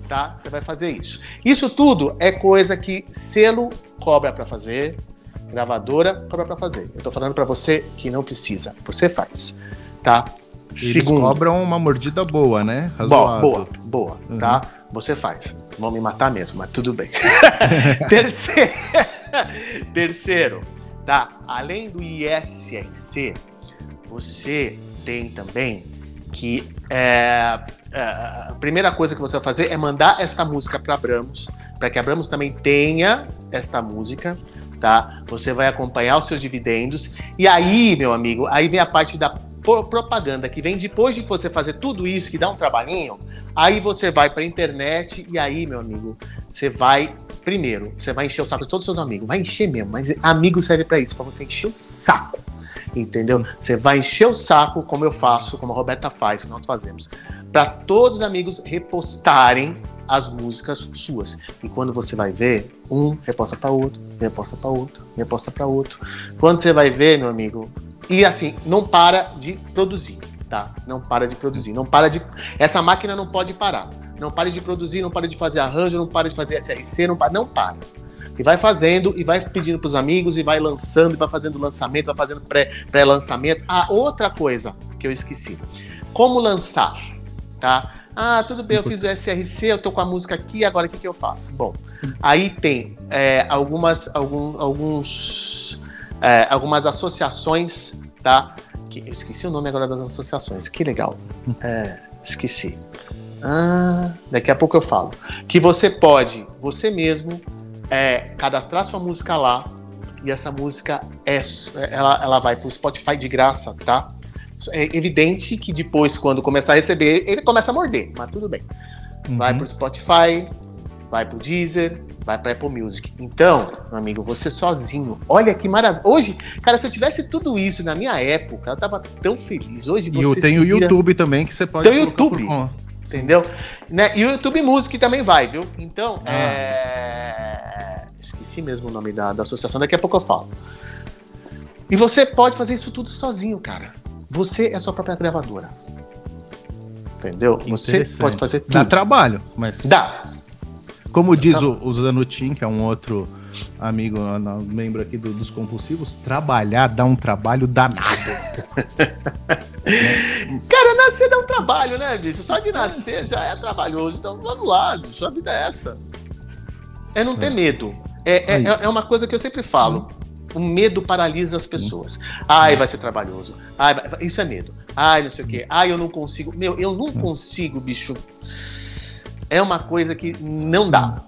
[0.09, 0.39] Tá?
[0.41, 1.20] Você vai fazer isso.
[1.45, 3.70] Isso tudo é coisa que selo
[4.01, 4.97] cobra para fazer,
[5.51, 6.91] gravadora cobra para fazer.
[6.95, 9.57] Eu tô falando para você que não precisa, você faz,
[10.03, 10.24] tá?
[10.70, 12.93] Eles Segundo, cobram uma mordida boa, né?
[12.97, 13.41] Razoável.
[13.41, 14.39] Boa, boa, boa, uhum.
[14.39, 14.61] tá?
[14.93, 15.55] Você faz.
[15.76, 17.11] Vão me matar mesmo, mas tudo bem.
[18.09, 18.72] Terceiro,
[19.93, 20.61] terceiro,
[21.05, 21.28] tá?
[21.47, 23.35] Além do ISRC,
[24.11, 25.84] você tem também
[26.32, 27.61] que é,
[27.92, 31.48] é, a primeira coisa que você vai fazer é mandar esta música para Abramos,
[31.78, 34.36] para que Abramos também tenha esta música,
[34.80, 35.22] tá?
[35.26, 39.30] Você vai acompanhar os seus dividendos e aí, meu amigo, aí vem a parte da
[39.30, 43.18] propaganda que vem depois de você fazer tudo isso, que dá um trabalhinho,
[43.54, 46.16] aí você vai para a internet e aí, meu amigo,
[46.48, 49.68] você vai primeiro, você vai encher o saco de todos os seus amigos, vai encher
[49.68, 52.40] mesmo, mas amigo serve para isso, para você encher o saco.
[52.95, 53.45] Entendeu?
[53.61, 57.09] Você vai encher o saco, como eu faço, como a Roberta faz, nós fazemos,
[57.53, 59.76] para todos os amigos repostarem
[60.09, 61.38] as músicas suas.
[61.62, 66.01] E quando você vai ver, um reposta para outro, reposta para outro, reposta para outro.
[66.38, 67.70] Quando você vai ver, meu amigo,
[68.09, 70.18] e assim, não para de produzir,
[70.49, 70.74] tá?
[70.84, 72.20] Não para de produzir, não para de.
[72.59, 73.88] Essa máquina não pode parar.
[74.18, 77.16] Não pare de produzir, não pare de fazer arranjo, não pare de fazer SRC, não
[77.16, 77.76] para, não para.
[78.41, 81.59] E vai fazendo, e vai pedindo para os amigos, e vai lançando, e vai fazendo
[81.59, 82.43] lançamento, vai fazendo
[82.91, 83.59] pré-lançamento.
[83.59, 85.59] Pré ah, outra coisa que eu esqueci.
[86.12, 86.99] Como lançar,
[87.61, 87.95] tá?
[88.16, 90.91] Ah, tudo bem, eu fiz o SRC, eu tô com a música aqui, agora o
[90.91, 91.53] que, que eu faço?
[91.53, 91.72] Bom,
[92.20, 95.80] aí tem é, algumas, algum, alguns,
[96.20, 98.55] é, algumas associações tá?
[98.88, 101.16] Que, eu esqueci o nome agora das associações, que legal.
[101.61, 102.78] É, esqueci.
[103.43, 105.11] Ah, daqui a pouco eu falo.
[105.49, 107.41] Que você pode, você mesmo,
[107.91, 109.64] é, cadastrar sua música lá
[110.24, 111.43] e essa música é,
[111.91, 114.09] ela, ela vai pro Spotify de graça, tá?
[114.72, 118.61] É evidente que depois, quando começar a receber, ele começa a morder, mas tudo bem.
[119.28, 119.38] Uhum.
[119.38, 120.47] Vai pro Spotify,
[121.11, 123.11] vai pro Deezer, vai para Apple Music.
[123.18, 125.18] Então, meu amigo, você sozinho.
[125.26, 126.03] Olha que maravilha.
[126.05, 129.88] Hoje, cara, se eu tivesse tudo isso na minha época, eu tava tão feliz.
[129.88, 130.80] Hoje você E tem o vira...
[130.80, 132.47] YouTube também que você pode Tem o YouTube.
[133.07, 133.45] Entendeu?
[133.88, 134.12] Né?
[134.16, 135.66] E o YouTube Music também vai, viu?
[135.78, 136.30] Então, ah.
[136.30, 137.09] é...
[138.51, 140.48] esqueci mesmo o nome da, da associação, daqui a pouco eu falo.
[141.88, 143.92] E você pode fazer isso tudo sozinho, cara.
[144.28, 145.68] Você é a sua própria gravadora.
[147.18, 147.59] Entendeu?
[147.68, 148.72] Você pode fazer tudo.
[148.72, 149.80] Dá trabalho, mas.
[149.84, 150.09] Dá.
[151.12, 153.28] Como diz o, o Zanutin, que é um outro
[153.78, 154.18] amigo,
[154.72, 158.01] membro aqui do, dos compulsivos, trabalhar dá um trabalho danado.
[160.68, 162.42] Cara, nascer dá um trabalho, né, bicho?
[162.42, 164.18] Só de nascer já é trabalhoso.
[164.18, 165.98] Então vamos lá, sua vida é essa.
[167.12, 167.51] É não ter é.
[167.51, 167.92] medo.
[168.25, 170.09] É, é, é, uma coisa que eu sempre falo.
[170.53, 172.18] O medo paralisa as pessoas.
[172.49, 173.55] Ai, vai ser trabalhoso.
[173.79, 174.05] Ai, vai...
[174.21, 174.75] isso é medo.
[174.97, 175.64] Ai, não sei o quê.
[175.68, 176.53] Ai, eu não consigo.
[176.57, 178.16] Meu, eu não consigo, bicho
[179.51, 181.23] é uma coisa que não dá.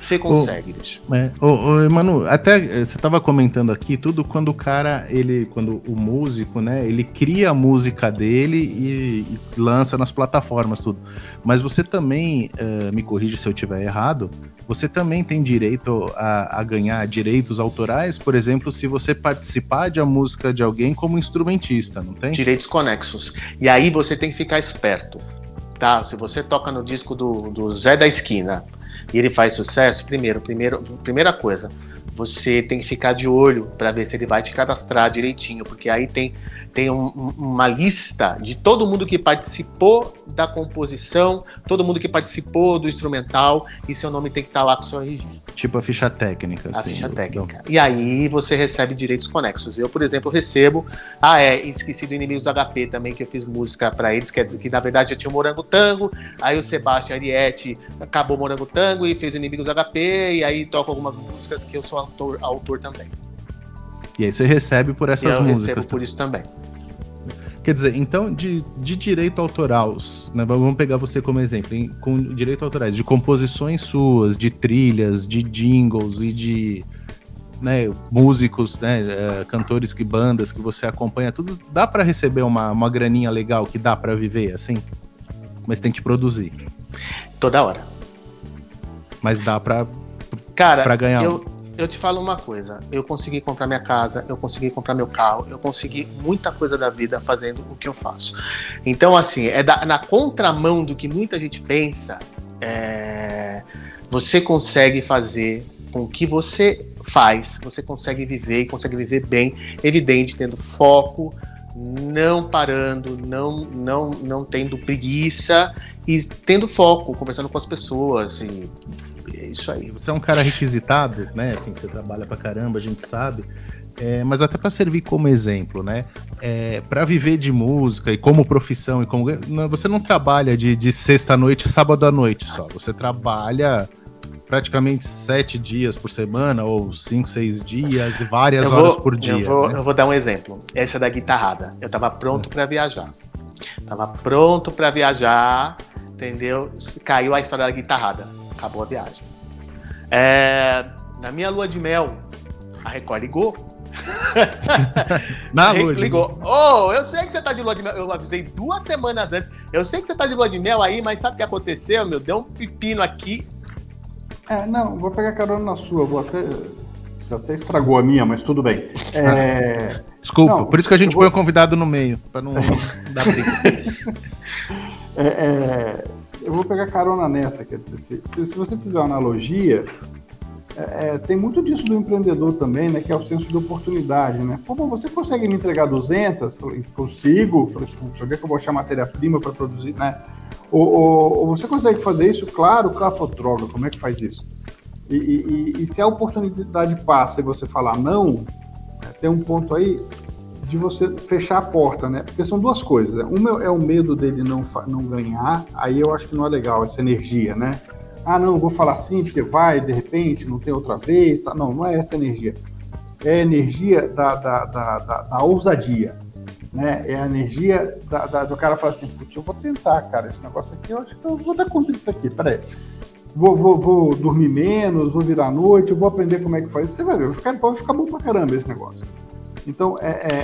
[0.00, 1.02] Você consegue, bicho.
[1.12, 5.82] É, ô, Manu, até eh, você estava comentando aqui tudo quando o cara, ele, quando
[5.86, 9.26] o músico, né, ele cria a música dele e,
[9.56, 10.98] e lança nas plataformas, tudo.
[11.44, 14.30] Mas você também, uh, me corrija se eu estiver errado,
[14.66, 20.00] você também tem direito a, a, ganhar direitos autorais, por exemplo, se você participar de
[20.00, 22.32] a música de alguém como instrumentista, não tem?
[22.32, 23.32] Direitos conexos.
[23.60, 25.18] E aí você tem que ficar esperto
[25.78, 26.02] tá?
[26.02, 28.64] Se você toca no disco do, do Zé da Esquina
[29.12, 31.68] e ele faz sucesso, primeiro, primeiro primeira coisa,
[32.18, 35.88] você tem que ficar de olho para ver se ele vai te cadastrar direitinho, porque
[35.88, 36.34] aí tem,
[36.74, 37.06] tem um,
[37.38, 43.66] uma lista de todo mundo que participou da composição, todo mundo que participou do instrumental,
[43.88, 45.24] e seu nome tem que estar tá lá com seu RG.
[45.58, 46.70] Tipo a ficha técnica.
[46.72, 47.64] A assim, ficha técnica.
[47.68, 49.76] E aí você recebe direitos conexos.
[49.76, 50.86] Eu, por exemplo, recebo.
[51.20, 54.44] Ah, é, esqueci do Inimigos do HP também, que eu fiz música para eles, quer
[54.44, 58.40] dizer que na verdade eu tinha o Morango Tango, aí o Sebastião Ariete acabou o
[58.40, 61.82] Morango Tango e fez o Inimigos do HP, e aí toco algumas músicas que eu
[61.82, 63.08] sou autor, autor também.
[64.16, 65.70] E aí você recebe por essas eu músicas.
[65.70, 66.44] Eu recebo por isso também.
[67.68, 69.98] Quer dizer, então, de, de direito autoral,
[70.32, 75.42] né, vamos pegar você como exemplo, com direito autorais, de composições suas, de trilhas, de
[75.42, 76.82] jingles e de
[77.60, 82.70] né, músicos, né, uh, cantores que bandas que você acompanha, tudo dá para receber uma,
[82.70, 84.78] uma graninha legal que dá para viver assim?
[85.66, 86.50] Mas tem que produzir.
[87.38, 87.86] Toda hora.
[89.20, 89.86] Mas dá para
[90.56, 91.22] Cara, pra ganhar.
[91.22, 91.44] Eu,
[91.78, 95.46] eu te falo uma coisa, eu consegui comprar minha casa, eu consegui comprar meu carro,
[95.48, 98.34] eu consegui muita coisa da vida fazendo o que eu faço.
[98.84, 102.18] Então, assim, é da, na contramão do que muita gente pensa,
[102.60, 103.62] é,
[104.10, 109.54] você consegue fazer com o que você faz, você consegue viver e consegue viver bem,
[109.80, 111.32] evidente, tendo foco,
[111.76, 115.72] não parando, não, não, não tendo preguiça
[116.08, 118.70] e tendo foco, conversando com as pessoas e
[119.34, 119.90] é isso aí.
[119.90, 121.52] Você é um cara requisitado, né?
[121.54, 123.44] Assim, você trabalha pra caramba, a gente sabe.
[124.00, 126.06] É, mas até para servir como exemplo, né?
[126.40, 129.26] É, para viver de música e como profissão e como
[129.68, 132.66] você não trabalha de, de sexta noite, sábado à noite só.
[132.72, 133.86] Você trabalha
[134.46, 139.32] praticamente sete dias por semana ou cinco, seis dias, várias vou, horas por dia.
[139.34, 139.78] Eu vou, né?
[139.78, 140.58] eu vou dar um exemplo.
[140.74, 141.76] Essa é da guitarrada.
[141.82, 142.52] Eu tava pronto é.
[142.54, 143.12] para viajar.
[143.86, 145.76] Tava pronto para viajar,
[146.18, 146.72] entendeu?
[147.04, 149.22] Caiu a história da guitarrada acabou a viagem.
[150.10, 150.84] É,
[151.22, 152.16] na minha lua de mel,
[152.84, 153.56] a Record ligou.
[155.54, 156.38] na lua de ligou.
[156.42, 157.94] Oh, eu sei que você tá de lua de mel.
[157.94, 159.48] Eu avisei duas semanas antes.
[159.72, 162.04] Eu sei que você tá de lua de mel aí, mas sabe o que aconteceu,
[162.04, 162.20] meu?
[162.20, 163.46] Deu um pepino aqui.
[164.48, 166.04] É, não, vou pegar carona na sua.
[166.04, 166.42] Vou até.
[167.20, 168.90] Você até estragou a minha, mas tudo bem.
[169.12, 170.02] É...
[170.20, 171.22] Desculpa, não, por isso que a gente vou...
[171.22, 172.54] põe o convidado no meio, para não
[173.12, 173.60] dar briga.
[175.18, 176.04] É, é,
[176.42, 179.84] eu vou pegar carona nessa, quer dizer, se, se, se você fizer uma analogia,
[180.76, 184.38] é, é, tem muito disso do empreendedor também, né, que é o senso de oportunidade,
[184.38, 184.60] né?
[184.64, 186.54] Pô, você consegue me entregar 200?
[186.94, 187.88] Consigo, falei,
[188.38, 190.22] que eu vou achar matéria-prima para produzir, né?
[190.70, 192.46] Ou, ou, ou, você consegue fazer isso?
[192.46, 194.46] Claro, claro, droga, como é que faz isso?
[195.10, 198.44] E, e, e, se a oportunidade passa e você falar não,
[199.02, 199.98] é, tem um ponto aí,
[200.68, 202.22] de você fechar a porta, né?
[202.22, 203.16] Porque são duas coisas.
[203.16, 203.24] Né?
[203.24, 206.84] Uma é o medo dele não, não ganhar, aí eu acho que não é legal
[206.84, 207.80] essa energia, né?
[208.24, 211.40] Ah, não, vou falar sim, porque vai, de repente, não tem outra vez.
[211.40, 211.54] Tá?
[211.54, 212.54] Não, não é essa energia.
[213.24, 216.14] É a energia da, da, da, da, da ousadia.
[216.72, 217.02] Né?
[217.06, 220.42] É a energia da, da, do cara falar assim, putz, eu vou tentar, cara, esse
[220.42, 222.60] negócio aqui, eu acho que eu vou dar conta disso aqui, peraí.
[223.34, 226.90] Vou, vou, vou dormir menos, vou virar à noite, vou aprender como é que faz.
[226.90, 229.06] Você vai ver, vai ficar, vai ficar bom pra caramba esse negócio.
[229.68, 230.34] Então, é, é,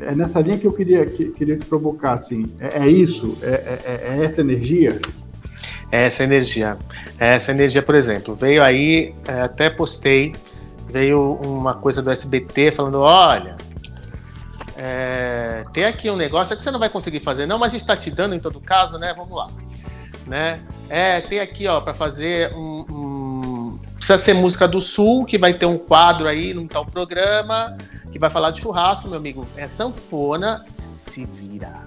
[0.00, 3.36] é, é, nessa linha que eu queria, que, queria te provocar, assim, é, é isso?
[3.42, 4.98] É, é, é, essa energia?
[5.92, 6.78] É essa energia.
[7.18, 9.14] Essa energia, por exemplo, veio aí,
[9.44, 10.34] até postei,
[10.90, 13.56] veio uma coisa do SBT falando, olha,
[14.76, 17.82] é, tem aqui um negócio que você não vai conseguir fazer, não, mas a gente
[17.82, 19.12] está te dando em todo caso, né?
[19.14, 19.48] Vamos lá.
[20.26, 20.60] Né?
[20.88, 22.75] É, tem aqui, ó, para fazer um
[23.96, 27.76] Precisa ser música do Sul, que vai ter um quadro aí num tal programa,
[28.12, 29.46] que vai falar de churrasco, meu amigo.
[29.56, 31.86] É sanfona, se vira.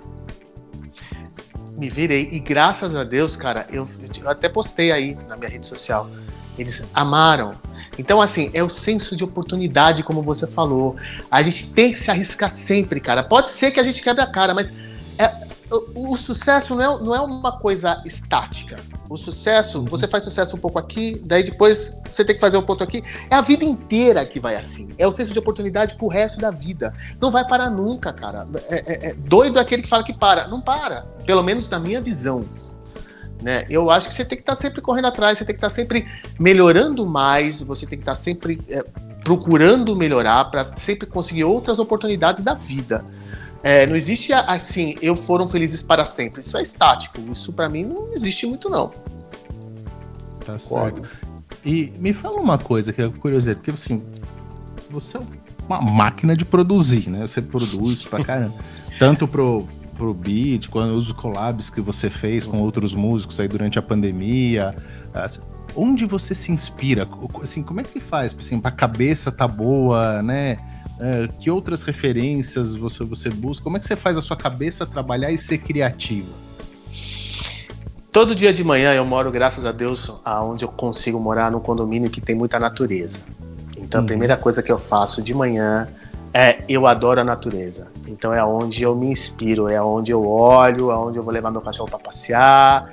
[1.78, 2.28] Me virei.
[2.32, 3.88] E graças a Deus, cara, eu,
[4.22, 6.10] eu até postei aí na minha rede social.
[6.57, 7.53] Eles amaram.
[7.97, 10.95] Então, assim, é o senso de oportunidade, como você falou.
[11.30, 13.24] A gente tem que se arriscar sempre, cara.
[13.24, 14.72] Pode ser que a gente quebre a cara, mas
[15.18, 15.28] é,
[15.72, 18.80] o, o, sucesso não é, não é uma coisa estática.
[19.10, 22.62] O sucesso, você faz sucesso um pouco aqui, daí depois você tem que fazer um
[22.62, 23.03] ponto aqui.
[23.28, 24.88] É a vida inteira que vai assim.
[24.99, 26.93] É o senso de oportunidade pro resto da vida.
[27.20, 28.45] Não vai parar nunca, cara.
[28.68, 30.47] É, é, é doido aquele que fala que para.
[30.47, 31.01] Não para.
[31.26, 32.45] Pelo menos na minha visão.
[33.41, 33.66] Né?
[33.68, 35.70] Eu acho que você tem que estar tá sempre correndo atrás, você tem que estar
[35.70, 36.05] tá sempre
[36.39, 38.84] melhorando mais, você tem que estar tá sempre é,
[39.24, 43.03] procurando melhorar para sempre conseguir outras oportunidades da vida.
[43.62, 46.41] É, não existe assim, eu foram felizes para sempre.
[46.41, 47.20] Isso é estático.
[47.32, 48.91] Isso para mim não existe muito, não.
[50.45, 51.03] Tá certo.
[51.66, 54.01] E me fala uma coisa que é curiosidade, porque assim,
[54.89, 55.22] você é
[55.68, 57.28] uma máquina de produzir, né?
[57.28, 58.55] Você produz pra caramba.
[58.97, 63.78] Tanto pro, pro beat, quando os collabs que você fez com outros músicos aí durante
[63.78, 64.76] a pandemia,
[65.76, 67.07] onde você se inspira?
[67.41, 70.57] Assim, como é que faz assim, pra cabeça tá boa, né?
[71.00, 73.64] Uh, que outras referências você, você busca?
[73.64, 76.28] Como é que você faz a sua cabeça trabalhar e ser criativa?
[78.12, 82.10] Todo dia de manhã eu moro, graças a Deus, aonde eu consigo morar num condomínio
[82.10, 83.18] que tem muita natureza.
[83.78, 84.08] Então a uhum.
[84.08, 85.88] primeira coisa que eu faço de manhã
[86.34, 87.88] é eu adoro a natureza.
[88.08, 91.50] Então é onde eu me inspiro, é onde eu olho, é onde eu vou levar
[91.50, 92.91] meu cachorro para passear,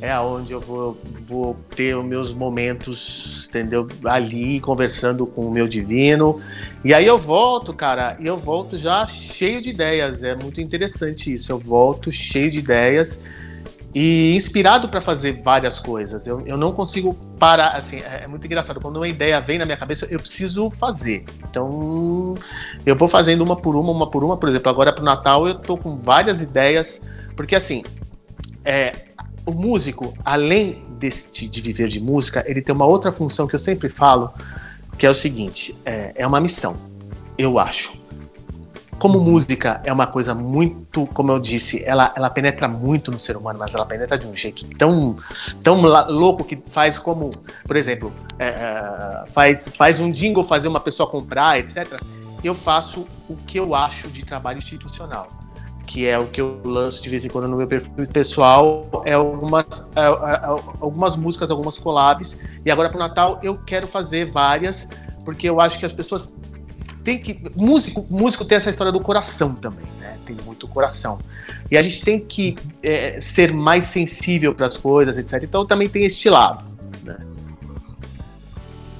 [0.00, 3.88] é onde eu vou, vou ter os meus momentos, entendeu?
[4.04, 6.40] Ali conversando com o meu divino.
[6.84, 10.22] E aí eu volto, cara, e eu volto já cheio de ideias.
[10.22, 11.50] É muito interessante isso.
[11.50, 13.18] Eu volto cheio de ideias
[13.94, 16.26] e inspirado para fazer várias coisas.
[16.26, 18.78] Eu, eu não consigo parar, assim, é, é, muito engraçado.
[18.78, 21.24] Quando uma ideia vem na minha cabeça, eu preciso fazer.
[21.48, 22.34] Então,
[22.84, 24.36] eu vou fazendo uma por uma, uma por uma.
[24.36, 27.00] Por exemplo, agora para o Natal eu tô com várias ideias,
[27.34, 27.82] porque assim,
[28.62, 29.05] é,
[29.46, 33.60] o músico, além deste de viver de música, ele tem uma outra função que eu
[33.60, 34.32] sempre falo,
[34.98, 36.76] que é o seguinte: é, é uma missão,
[37.38, 37.94] eu acho.
[38.98, 43.36] Como música é uma coisa muito, como eu disse, ela, ela penetra muito no ser
[43.36, 45.16] humano, mas ela penetra de um jeito tão,
[45.62, 47.30] tão louco que faz como,
[47.66, 52.00] por exemplo, é, é, faz, faz um jingle fazer uma pessoa comprar, etc.
[52.42, 55.28] Eu faço o que eu acho de trabalho institucional
[55.86, 59.12] que é o que eu lanço de vez em quando no meu perfil pessoal, é
[59.12, 60.46] algumas, é, é, é
[60.80, 62.36] algumas músicas, algumas collabs.
[62.64, 64.88] E agora pro Natal eu quero fazer várias,
[65.24, 66.34] porque eu acho que as pessoas
[67.04, 67.40] têm que.
[67.54, 70.18] Músico, músico tem essa história do coração também, né?
[70.26, 71.18] Tem muito coração.
[71.70, 75.42] E a gente tem que é, ser mais sensível para as coisas, etc.
[75.44, 76.64] Então também tem este lado.
[77.04, 77.16] Né?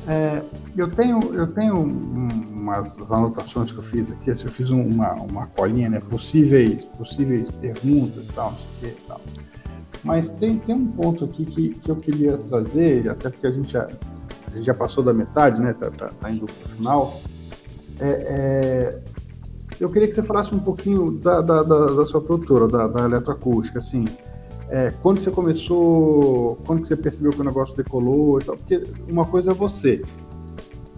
[0.08, 0.42] É,
[0.76, 5.88] eu tenho, eu tenho umas anotações que eu fiz aqui, eu fiz uma, uma colinha,
[5.88, 6.00] né?
[6.00, 9.20] Possíveis, possíveis perguntas tal, não sei o que tal.
[10.04, 13.72] Mas tem, tem um ponto aqui que, que eu queria trazer, até porque a gente
[13.72, 13.88] já,
[14.46, 15.72] a gente já passou da metade, né?
[15.72, 17.20] Tá, tá, tá indo para o final.
[17.98, 19.00] É, é,
[19.80, 23.04] eu queria que você falasse um pouquinho da, da, da, da sua produtora, da, da
[23.04, 24.04] eletroacústica, assim.
[24.68, 29.24] É, quando você começou, quando você percebeu que o negócio decolou e tal, porque uma
[29.24, 30.02] coisa é você,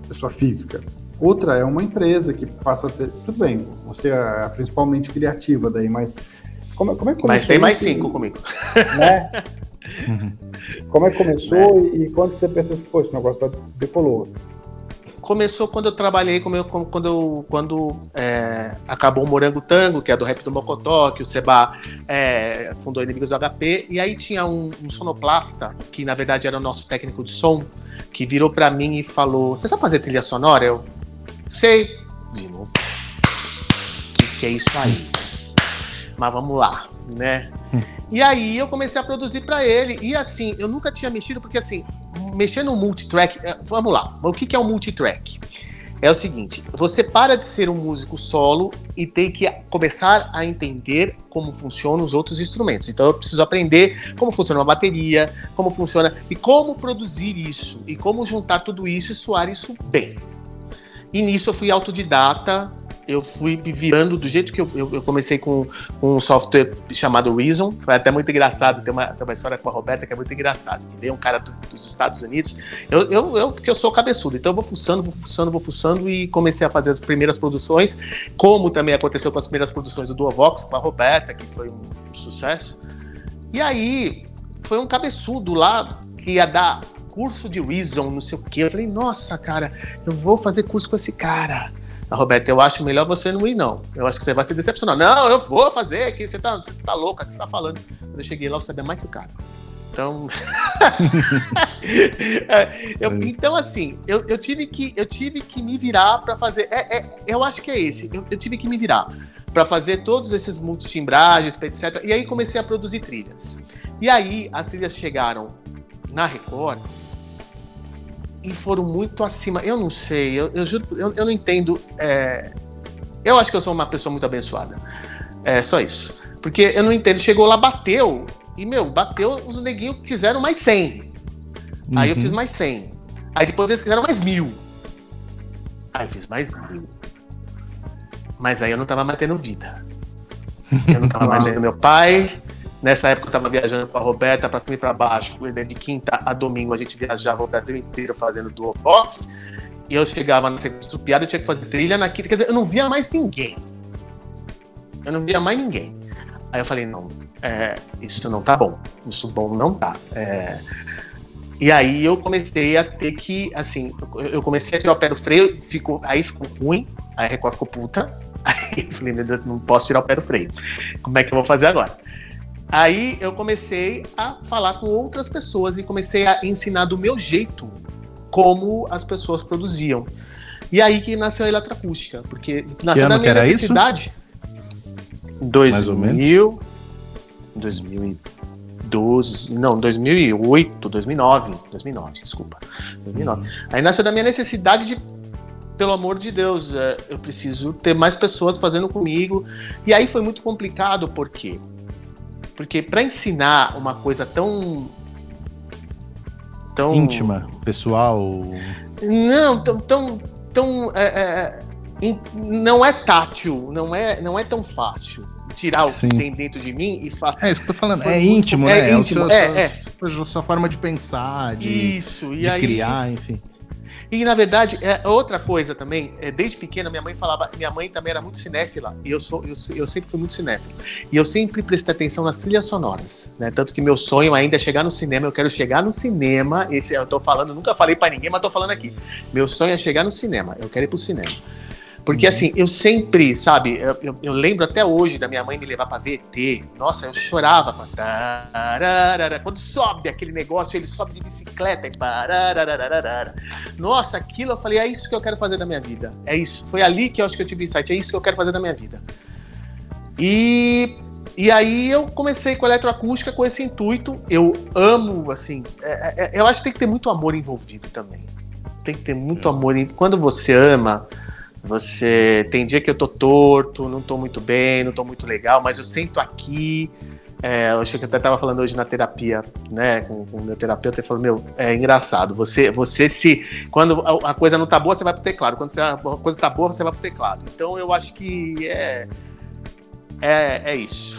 [0.08, 0.80] pessoa física,
[1.20, 5.88] outra é uma empresa que passa a ter, tudo bem, você é principalmente criativa daí,
[5.88, 6.16] mas
[6.74, 7.28] como, como é que começou?
[7.28, 8.38] Mas tem mais cinco comigo.
[8.96, 9.30] Né?
[10.88, 11.96] como é que começou é.
[11.96, 14.28] E, e, quando você percebeu que, pô, esse negócio decolou?
[15.28, 20.16] Começou quando eu trabalhei, eu, quando, eu, quando é, acabou o Morango Tango, que é
[20.16, 24.46] do rap do Mocotó, que o Seba é, fundou Inimigos do HP, e aí tinha
[24.46, 27.62] um, um, sonoplasta, que na verdade era o nosso técnico de som,
[28.10, 30.64] que virou para mim e falou: Você sabe fazer trilha sonora?
[30.64, 30.82] Eu
[31.46, 31.94] sei.
[34.14, 35.10] Que, que é isso aí?
[36.16, 37.50] Mas vamos lá, né?
[37.72, 37.82] Hum.
[38.10, 39.98] E aí eu comecei a produzir para ele.
[40.00, 41.84] E assim, eu nunca tinha mexido, porque assim,
[42.34, 43.38] mexer no multitrack.
[43.42, 45.38] É, vamos lá, o que, que é um multitrack?
[46.00, 50.44] É o seguinte: você para de ser um músico solo e tem que começar a
[50.44, 52.88] entender como funcionam os outros instrumentos.
[52.88, 57.96] Então eu preciso aprender como funciona uma bateria, como funciona e como produzir isso e
[57.96, 60.16] como juntar tudo isso e soar isso bem.
[61.12, 62.70] E nisso eu fui autodidata,
[63.08, 65.66] eu fui me virando do jeito que eu, eu, comecei com,
[65.98, 67.72] com um software chamado Reason.
[67.80, 68.84] Foi até muito engraçado.
[68.84, 70.86] Tem uma, tem uma história com a Roberta que é muito engraçado.
[70.86, 72.54] Que veio um cara do, dos Estados Unidos.
[72.90, 76.10] Eu, eu, eu, porque eu sou cabeçudo, então eu vou fuçando, vou fuçando, vou fuçando
[76.10, 77.96] e comecei a fazer as primeiras produções.
[78.36, 81.80] Como também aconteceu com as primeiras produções do Duovox com a Roberta, que foi um,
[82.10, 82.78] um sucesso.
[83.54, 84.26] E aí,
[84.60, 88.64] foi um cabeçudo lá que ia dar curso de Reason, não sei o quê.
[88.64, 89.72] Eu falei, nossa, cara,
[90.04, 91.72] eu vou fazer curso com esse cara.
[92.10, 93.82] Roberta, eu acho melhor você não ir, não.
[93.94, 94.96] Eu acho que você vai se decepcionar.
[94.96, 97.78] Não, eu vou fazer, que você tá, você tá louca, o que você tá falando?
[98.00, 99.30] Quando eu cheguei lá, eu sabia mais que o cara.
[99.92, 100.28] Então.
[102.50, 106.68] É, eu, então, assim, eu, eu, tive que, eu tive que me virar para fazer.
[106.70, 108.10] É, é, eu acho que é esse.
[108.12, 109.08] Eu, eu tive que me virar
[109.52, 112.04] para fazer todos esses multitimbragens, etc.
[112.04, 113.56] E aí comecei a produzir trilhas.
[114.00, 115.48] E aí as trilhas chegaram
[116.10, 116.80] na Record
[118.42, 119.60] e foram muito acima.
[119.60, 121.80] Eu não sei, eu, eu juro, eu, eu não entendo.
[121.98, 122.52] É...
[123.24, 124.76] Eu acho que eu sou uma pessoa muito abençoada.
[125.44, 126.14] É só isso.
[126.40, 127.18] Porque eu não entendo.
[127.18, 128.26] Chegou lá, bateu.
[128.56, 131.12] E, meu, bateu, os neguinhos quiseram mais 100.
[131.88, 131.98] Uhum.
[131.98, 132.22] Aí eu uhum.
[132.22, 132.90] fiz mais 100.
[133.34, 134.52] Aí depois eles quiseram mais mil.
[135.92, 136.88] Aí eu fiz mais mil.
[138.38, 139.84] Mas aí eu não tava mantendo vida.
[140.86, 142.40] Eu não tava mais vendo meu pai,
[142.82, 146.20] Nessa época eu estava viajando com a Roberta para cima e para baixo, de quinta
[146.24, 149.28] a domingo a gente viajava o Brasil inteiro fazendo dual box.
[149.90, 152.28] E eu chegava na sequência do piada, eu tinha que fazer trilha na quinta.
[152.28, 153.56] Quer dizer, eu não via mais ninguém.
[155.04, 155.96] Eu não via mais ninguém.
[156.52, 157.08] Aí eu falei, não,
[157.42, 158.78] é, isso não tá bom.
[159.06, 159.96] Isso bom não tá.
[160.14, 160.58] É,
[161.60, 163.92] e aí eu comecei a ter que, assim,
[164.30, 167.54] eu comecei a tirar o pé do freio, ficou, aí ficou ruim, aí a Record
[167.54, 168.28] ficou puta.
[168.44, 170.48] Aí eu falei, meu Deus, não posso tirar o pé do freio.
[171.02, 171.98] Como é que eu vou fazer agora?
[172.70, 177.70] Aí eu comecei a falar com outras pessoas e comecei a ensinar do meu jeito
[178.30, 180.06] como as pessoas produziam.
[180.70, 184.12] E aí que nasceu a Eletroacústica, porque nasceu na minha necessidade.
[184.12, 184.18] Isso?
[185.40, 186.60] 2000,
[187.54, 192.58] 2012, não, 2008, 2009, 2009, desculpa,
[193.04, 193.40] 2009.
[193.40, 193.48] Uhum.
[193.72, 195.00] Aí nasceu da minha necessidade de,
[195.78, 199.44] pelo amor de Deus, é, eu preciso ter mais pessoas fazendo comigo.
[199.86, 201.58] E aí foi muito complicado, por quê?
[202.58, 204.90] Porque para ensinar uma coisa tão
[206.74, 208.44] tão íntima, pessoal,
[209.00, 210.20] não, tão tão,
[210.52, 211.60] tão é,
[212.02, 216.08] é, não é tátil, não é não é tão fácil tirar o Sim.
[216.08, 217.36] que tem dentro de mim e falar.
[217.42, 218.02] É isso que eu tô falando.
[218.02, 218.90] É íntimo, é né?
[218.90, 219.68] É, íntimo, é, seu, é, é.
[219.68, 223.40] Sua, sua, forma de pensar, de, isso, de aí, criar, enfim.
[224.10, 227.90] E na verdade, é outra coisa também, é, desde pequena minha mãe falava, minha mãe
[227.90, 230.72] também era muito cinéfila, e eu sou eu, eu sempre fui muito cinéfilo.
[231.12, 233.50] E eu sempre prestei atenção nas trilhas sonoras, né?
[233.50, 236.94] Tanto que meu sonho ainda é chegar no cinema, eu quero chegar no cinema, esse
[236.94, 238.94] eu tô falando, nunca falei para ninguém, mas tô falando aqui.
[239.32, 241.36] Meu sonho é chegar no cinema, eu quero ir pro cinema.
[242.08, 242.30] Porque uhum.
[242.30, 245.84] assim, eu sempre, sabe, eu, eu, eu, lembro até hoje da minha mãe me levar
[245.84, 246.64] pra ver ET.
[246.78, 247.86] Nossa, eu chorava.
[249.42, 251.90] Quando sobe aquele negócio, ele sobe de bicicleta e
[253.76, 256.10] Nossa, aquilo eu falei, é isso que eu quero fazer da minha vida.
[256.24, 256.64] É isso.
[256.70, 258.52] Foi ali que eu acho que eu tive insight, é isso que eu quero fazer
[258.52, 259.02] da minha vida.
[260.18, 260.96] E
[261.36, 264.18] e aí eu comecei com a eletroacústica com esse intuito.
[264.30, 268.24] Eu amo, assim, é, é, eu acho que tem que ter muito amor envolvido também.
[268.82, 269.50] Tem que ter muito é.
[269.50, 269.74] amor.
[269.94, 271.06] Quando você ama,
[271.68, 275.62] você tem dia que eu tô torto, não tô muito bem, não tô muito legal,
[275.62, 276.90] mas eu sento aqui.
[277.40, 280.42] É, eu acho que eu até tava falando hoje na terapia, né, com, com o
[280.42, 284.66] meu terapeuta, ele falou, meu, é engraçado, você, você se, quando a, a, coisa não
[284.66, 287.00] tá boa, você vai pro teclado, quando você, a coisa tá boa, você vai pro
[287.00, 287.42] teclado.
[287.54, 289.06] Então eu acho que é,
[290.20, 291.17] é, é isso.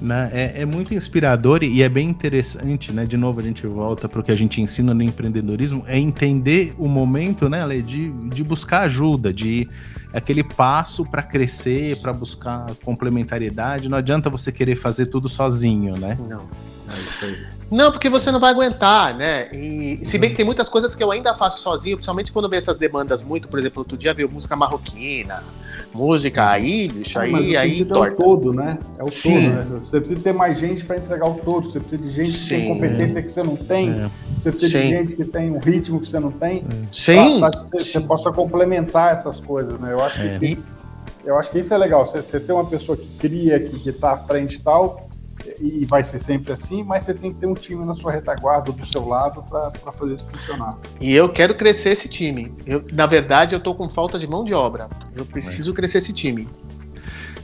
[0.00, 0.30] Né?
[0.32, 3.06] É, é, muito inspirador e é bem interessante, né?
[3.06, 6.74] De novo, a gente volta para o que a gente ensina no empreendedorismo, é entender
[6.78, 9.66] o momento, né, Ale, de, de buscar ajuda, de
[10.12, 13.88] aquele passo para crescer, para buscar complementariedade.
[13.88, 16.18] Não adianta você querer fazer tudo sozinho, né?
[16.28, 16.46] Não.
[16.88, 17.56] É.
[17.70, 19.48] Não, porque você não vai aguentar, né?
[19.52, 22.56] E se bem que tem muitas coisas que eu ainda faço sozinho, principalmente quando vê
[22.56, 25.42] essas demandas muito, por exemplo, outro dia veio música marroquina,
[25.96, 28.12] música aí, bicho, aí, Mas aí torta.
[28.12, 28.78] É o todo, né?
[28.98, 29.32] É o Sim.
[29.32, 29.80] todo, né?
[29.80, 32.42] Você precisa ter mais gente para entregar o todo, você precisa de gente Sim.
[32.42, 34.10] que tem competência que você não tem, é.
[34.38, 34.84] você precisa Sim.
[34.84, 36.64] de gente que tem um ritmo que você não tem.
[36.92, 37.40] Sim.
[37.40, 39.92] Pra, pra que você, você, possa complementar essas coisas, né?
[39.92, 40.58] Eu acho que, é.
[41.24, 43.92] eu acho que isso é legal, você, você ter uma pessoa que cria, que, que
[43.92, 45.08] tá à frente e tal,
[45.60, 48.72] e vai ser sempre assim, mas você tem que ter um time na sua retaguarda,
[48.72, 50.76] do seu lado, para fazer isso funcionar.
[51.00, 52.52] E eu quero crescer esse time.
[52.66, 54.88] Eu, na verdade, eu estou com falta de mão de obra.
[55.14, 55.74] Eu preciso é.
[55.74, 56.48] crescer esse time.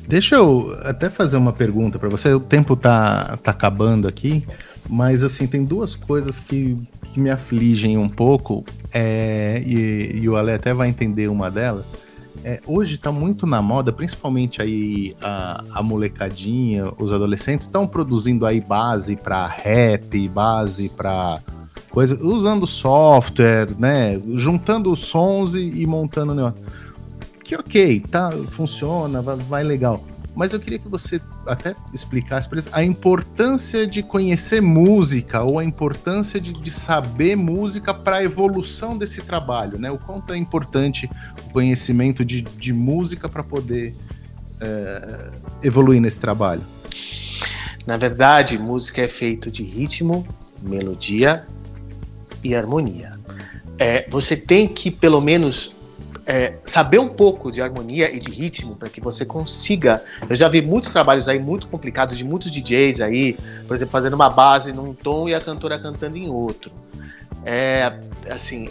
[0.06, 2.32] Deixa eu até fazer uma pergunta para você.
[2.34, 4.44] O tempo tá, tá acabando aqui,
[4.88, 6.76] mas assim, tem duas coisas que,
[7.12, 11.94] que me afligem um pouco, é, e, e o Ale até vai entender uma delas
[12.44, 18.46] é, hoje está muito na moda, principalmente aí a, a molecadinha, os adolescentes estão produzindo
[18.46, 21.40] aí base para rap, base para
[21.90, 26.60] coisa, usando software, né, juntando sons e, e montando negócio.
[27.44, 32.58] Que ok, tá, funciona, vai, vai legal mas eu queria que você até explicasse para
[32.58, 38.24] eles a importância de conhecer música ou a importância de, de saber música para a
[38.24, 39.90] evolução desse trabalho, né?
[39.90, 41.08] O quanto é importante
[41.46, 43.94] o conhecimento de, de música para poder
[44.60, 45.30] é,
[45.62, 46.62] evoluir nesse trabalho.
[47.86, 50.26] Na verdade, música é feito de ritmo,
[50.62, 51.44] melodia
[52.42, 53.12] e harmonia.
[53.78, 55.74] É, você tem que pelo menos
[56.26, 60.02] é, saber um pouco de harmonia e de ritmo para que você consiga.
[60.28, 64.14] Eu já vi muitos trabalhos aí muito complicados de muitos DJs aí, por exemplo, fazendo
[64.14, 66.70] uma base num tom e a cantora cantando em outro.
[67.44, 67.92] É
[68.30, 68.68] assim,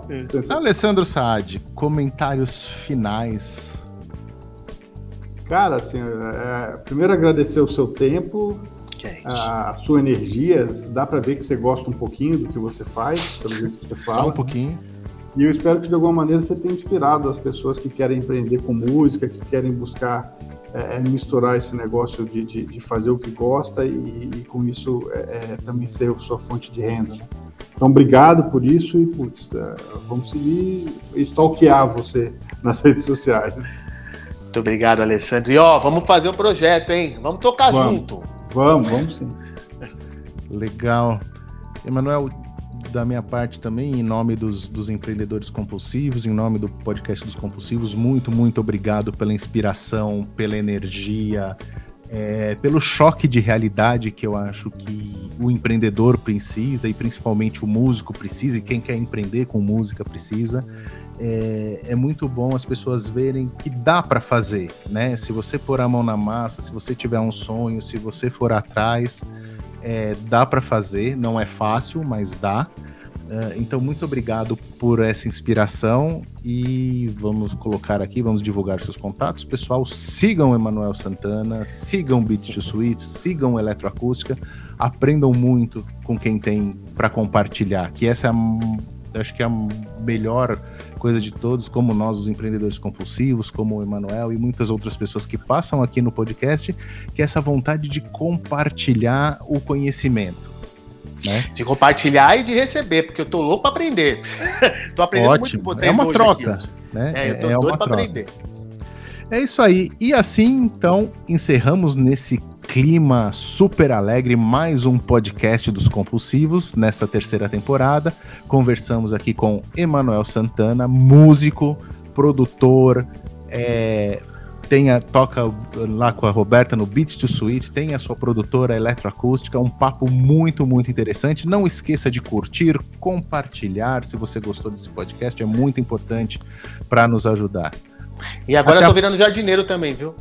[0.10, 0.54] É.
[0.54, 3.72] Alessandro Saad, comentários finais
[5.52, 8.58] Cara, assim, é, primeiro agradecer o seu tempo,
[9.26, 10.68] a, a sua energia.
[10.90, 13.86] Dá para ver que você gosta um pouquinho do que você faz, pelo jeito que
[13.86, 14.24] você fala.
[14.24, 14.78] Só um pouquinho.
[15.38, 18.62] E eu espero que de alguma maneira você tenha inspirado as pessoas que querem empreender
[18.62, 20.36] com música, que querem buscar
[20.74, 24.66] é, é misturar esse negócio de, de, de, fazer o que gosta e, e com
[24.66, 27.16] isso é, é, também ser sua fonte de renda.
[27.16, 27.24] Né?
[27.76, 29.76] Então, obrigado por isso e putz, é,
[30.08, 32.34] vamos seguir stalkear você
[32.64, 33.56] nas redes sociais.
[33.56, 35.52] Muito obrigado, Alessandro.
[35.52, 37.18] E ó, vamos fazer o um projeto, hein?
[37.22, 38.00] Vamos tocar vamos.
[38.00, 38.22] junto.
[38.54, 39.28] Vamos, vamos sim.
[40.50, 41.20] Legal.
[41.86, 42.30] Emanuel,
[42.92, 47.36] da minha parte também, em nome dos, dos empreendedores compulsivos, em nome do podcast dos
[47.36, 51.56] compulsivos, muito, muito obrigado pela inspiração, pela energia,
[52.10, 57.68] é, pelo choque de realidade que eu acho que o empreendedor precisa e principalmente o
[57.68, 60.66] músico precisa e quem quer empreender com música precisa.
[61.24, 65.16] É, é muito bom as pessoas verem que dá para fazer, né?
[65.16, 68.52] Se você pôr a mão na massa, se você tiver um sonho, se você for
[68.52, 69.24] atrás,
[69.84, 71.16] é, dá para fazer.
[71.16, 72.68] Não é fácil, mas dá.
[73.32, 79.46] Uh, então, muito obrigado por essa inspiração e vamos colocar aqui, vamos divulgar seus contatos.
[79.46, 84.38] Pessoal, sigam Emanuel Santana, sigam Beat to Suite, sigam Eletroacústica,
[84.78, 88.34] aprendam muito com quem tem para compartilhar, que essa é a,
[89.14, 89.52] acho que é a
[90.02, 90.60] melhor
[90.98, 95.26] coisa de todos, como nós, os empreendedores compulsivos, como o Emanuel e muitas outras pessoas
[95.26, 96.76] que passam aqui no podcast,
[97.14, 100.52] que é essa vontade de compartilhar o conhecimento
[101.26, 101.46] né?
[101.54, 104.22] De compartilhar e de receber, porque eu tô louco para aprender.
[104.96, 105.48] tô aprendendo Ótimo.
[105.48, 105.90] muito com vocês.
[105.90, 107.14] É uma troca, aqui, né?
[107.16, 108.26] É, eu tô é doido para aprender.
[109.30, 109.90] É isso aí.
[110.00, 112.40] E assim, então, encerramos nesse
[112.72, 118.14] clima super alegre mais um podcast dos compulsivos nessa terceira temporada.
[118.48, 121.78] Conversamos aqui com Emanuel Santana, músico,
[122.16, 123.06] produtor,
[123.50, 124.24] é,
[124.70, 128.74] tem a, toca lá com a Roberta no Beat to Suite, tem a sua produtora
[128.74, 131.46] eletroacústica, um papo muito, muito interessante.
[131.46, 136.40] Não esqueça de curtir, compartilhar se você gostou desse podcast, é muito importante
[136.88, 137.74] para nos ajudar.
[138.48, 140.16] E agora Até eu tô virando jardineiro também, viu?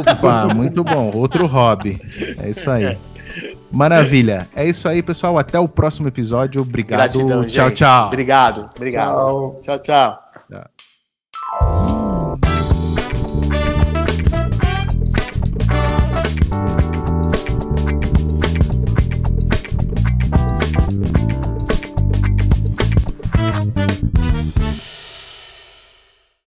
[0.00, 1.10] Opa, muito bom.
[1.14, 2.00] Outro hobby.
[2.38, 2.98] É isso aí.
[3.70, 4.46] Maravilha.
[4.54, 5.38] É isso aí, pessoal.
[5.38, 6.62] Até o próximo episódio.
[6.62, 6.98] Obrigado.
[6.98, 7.78] Gratidão, tchau, gente.
[7.78, 8.06] tchau.
[8.06, 8.70] Obrigado.
[8.76, 9.16] Obrigado.
[9.16, 9.78] Tchau, tchau.
[9.78, 10.23] tchau.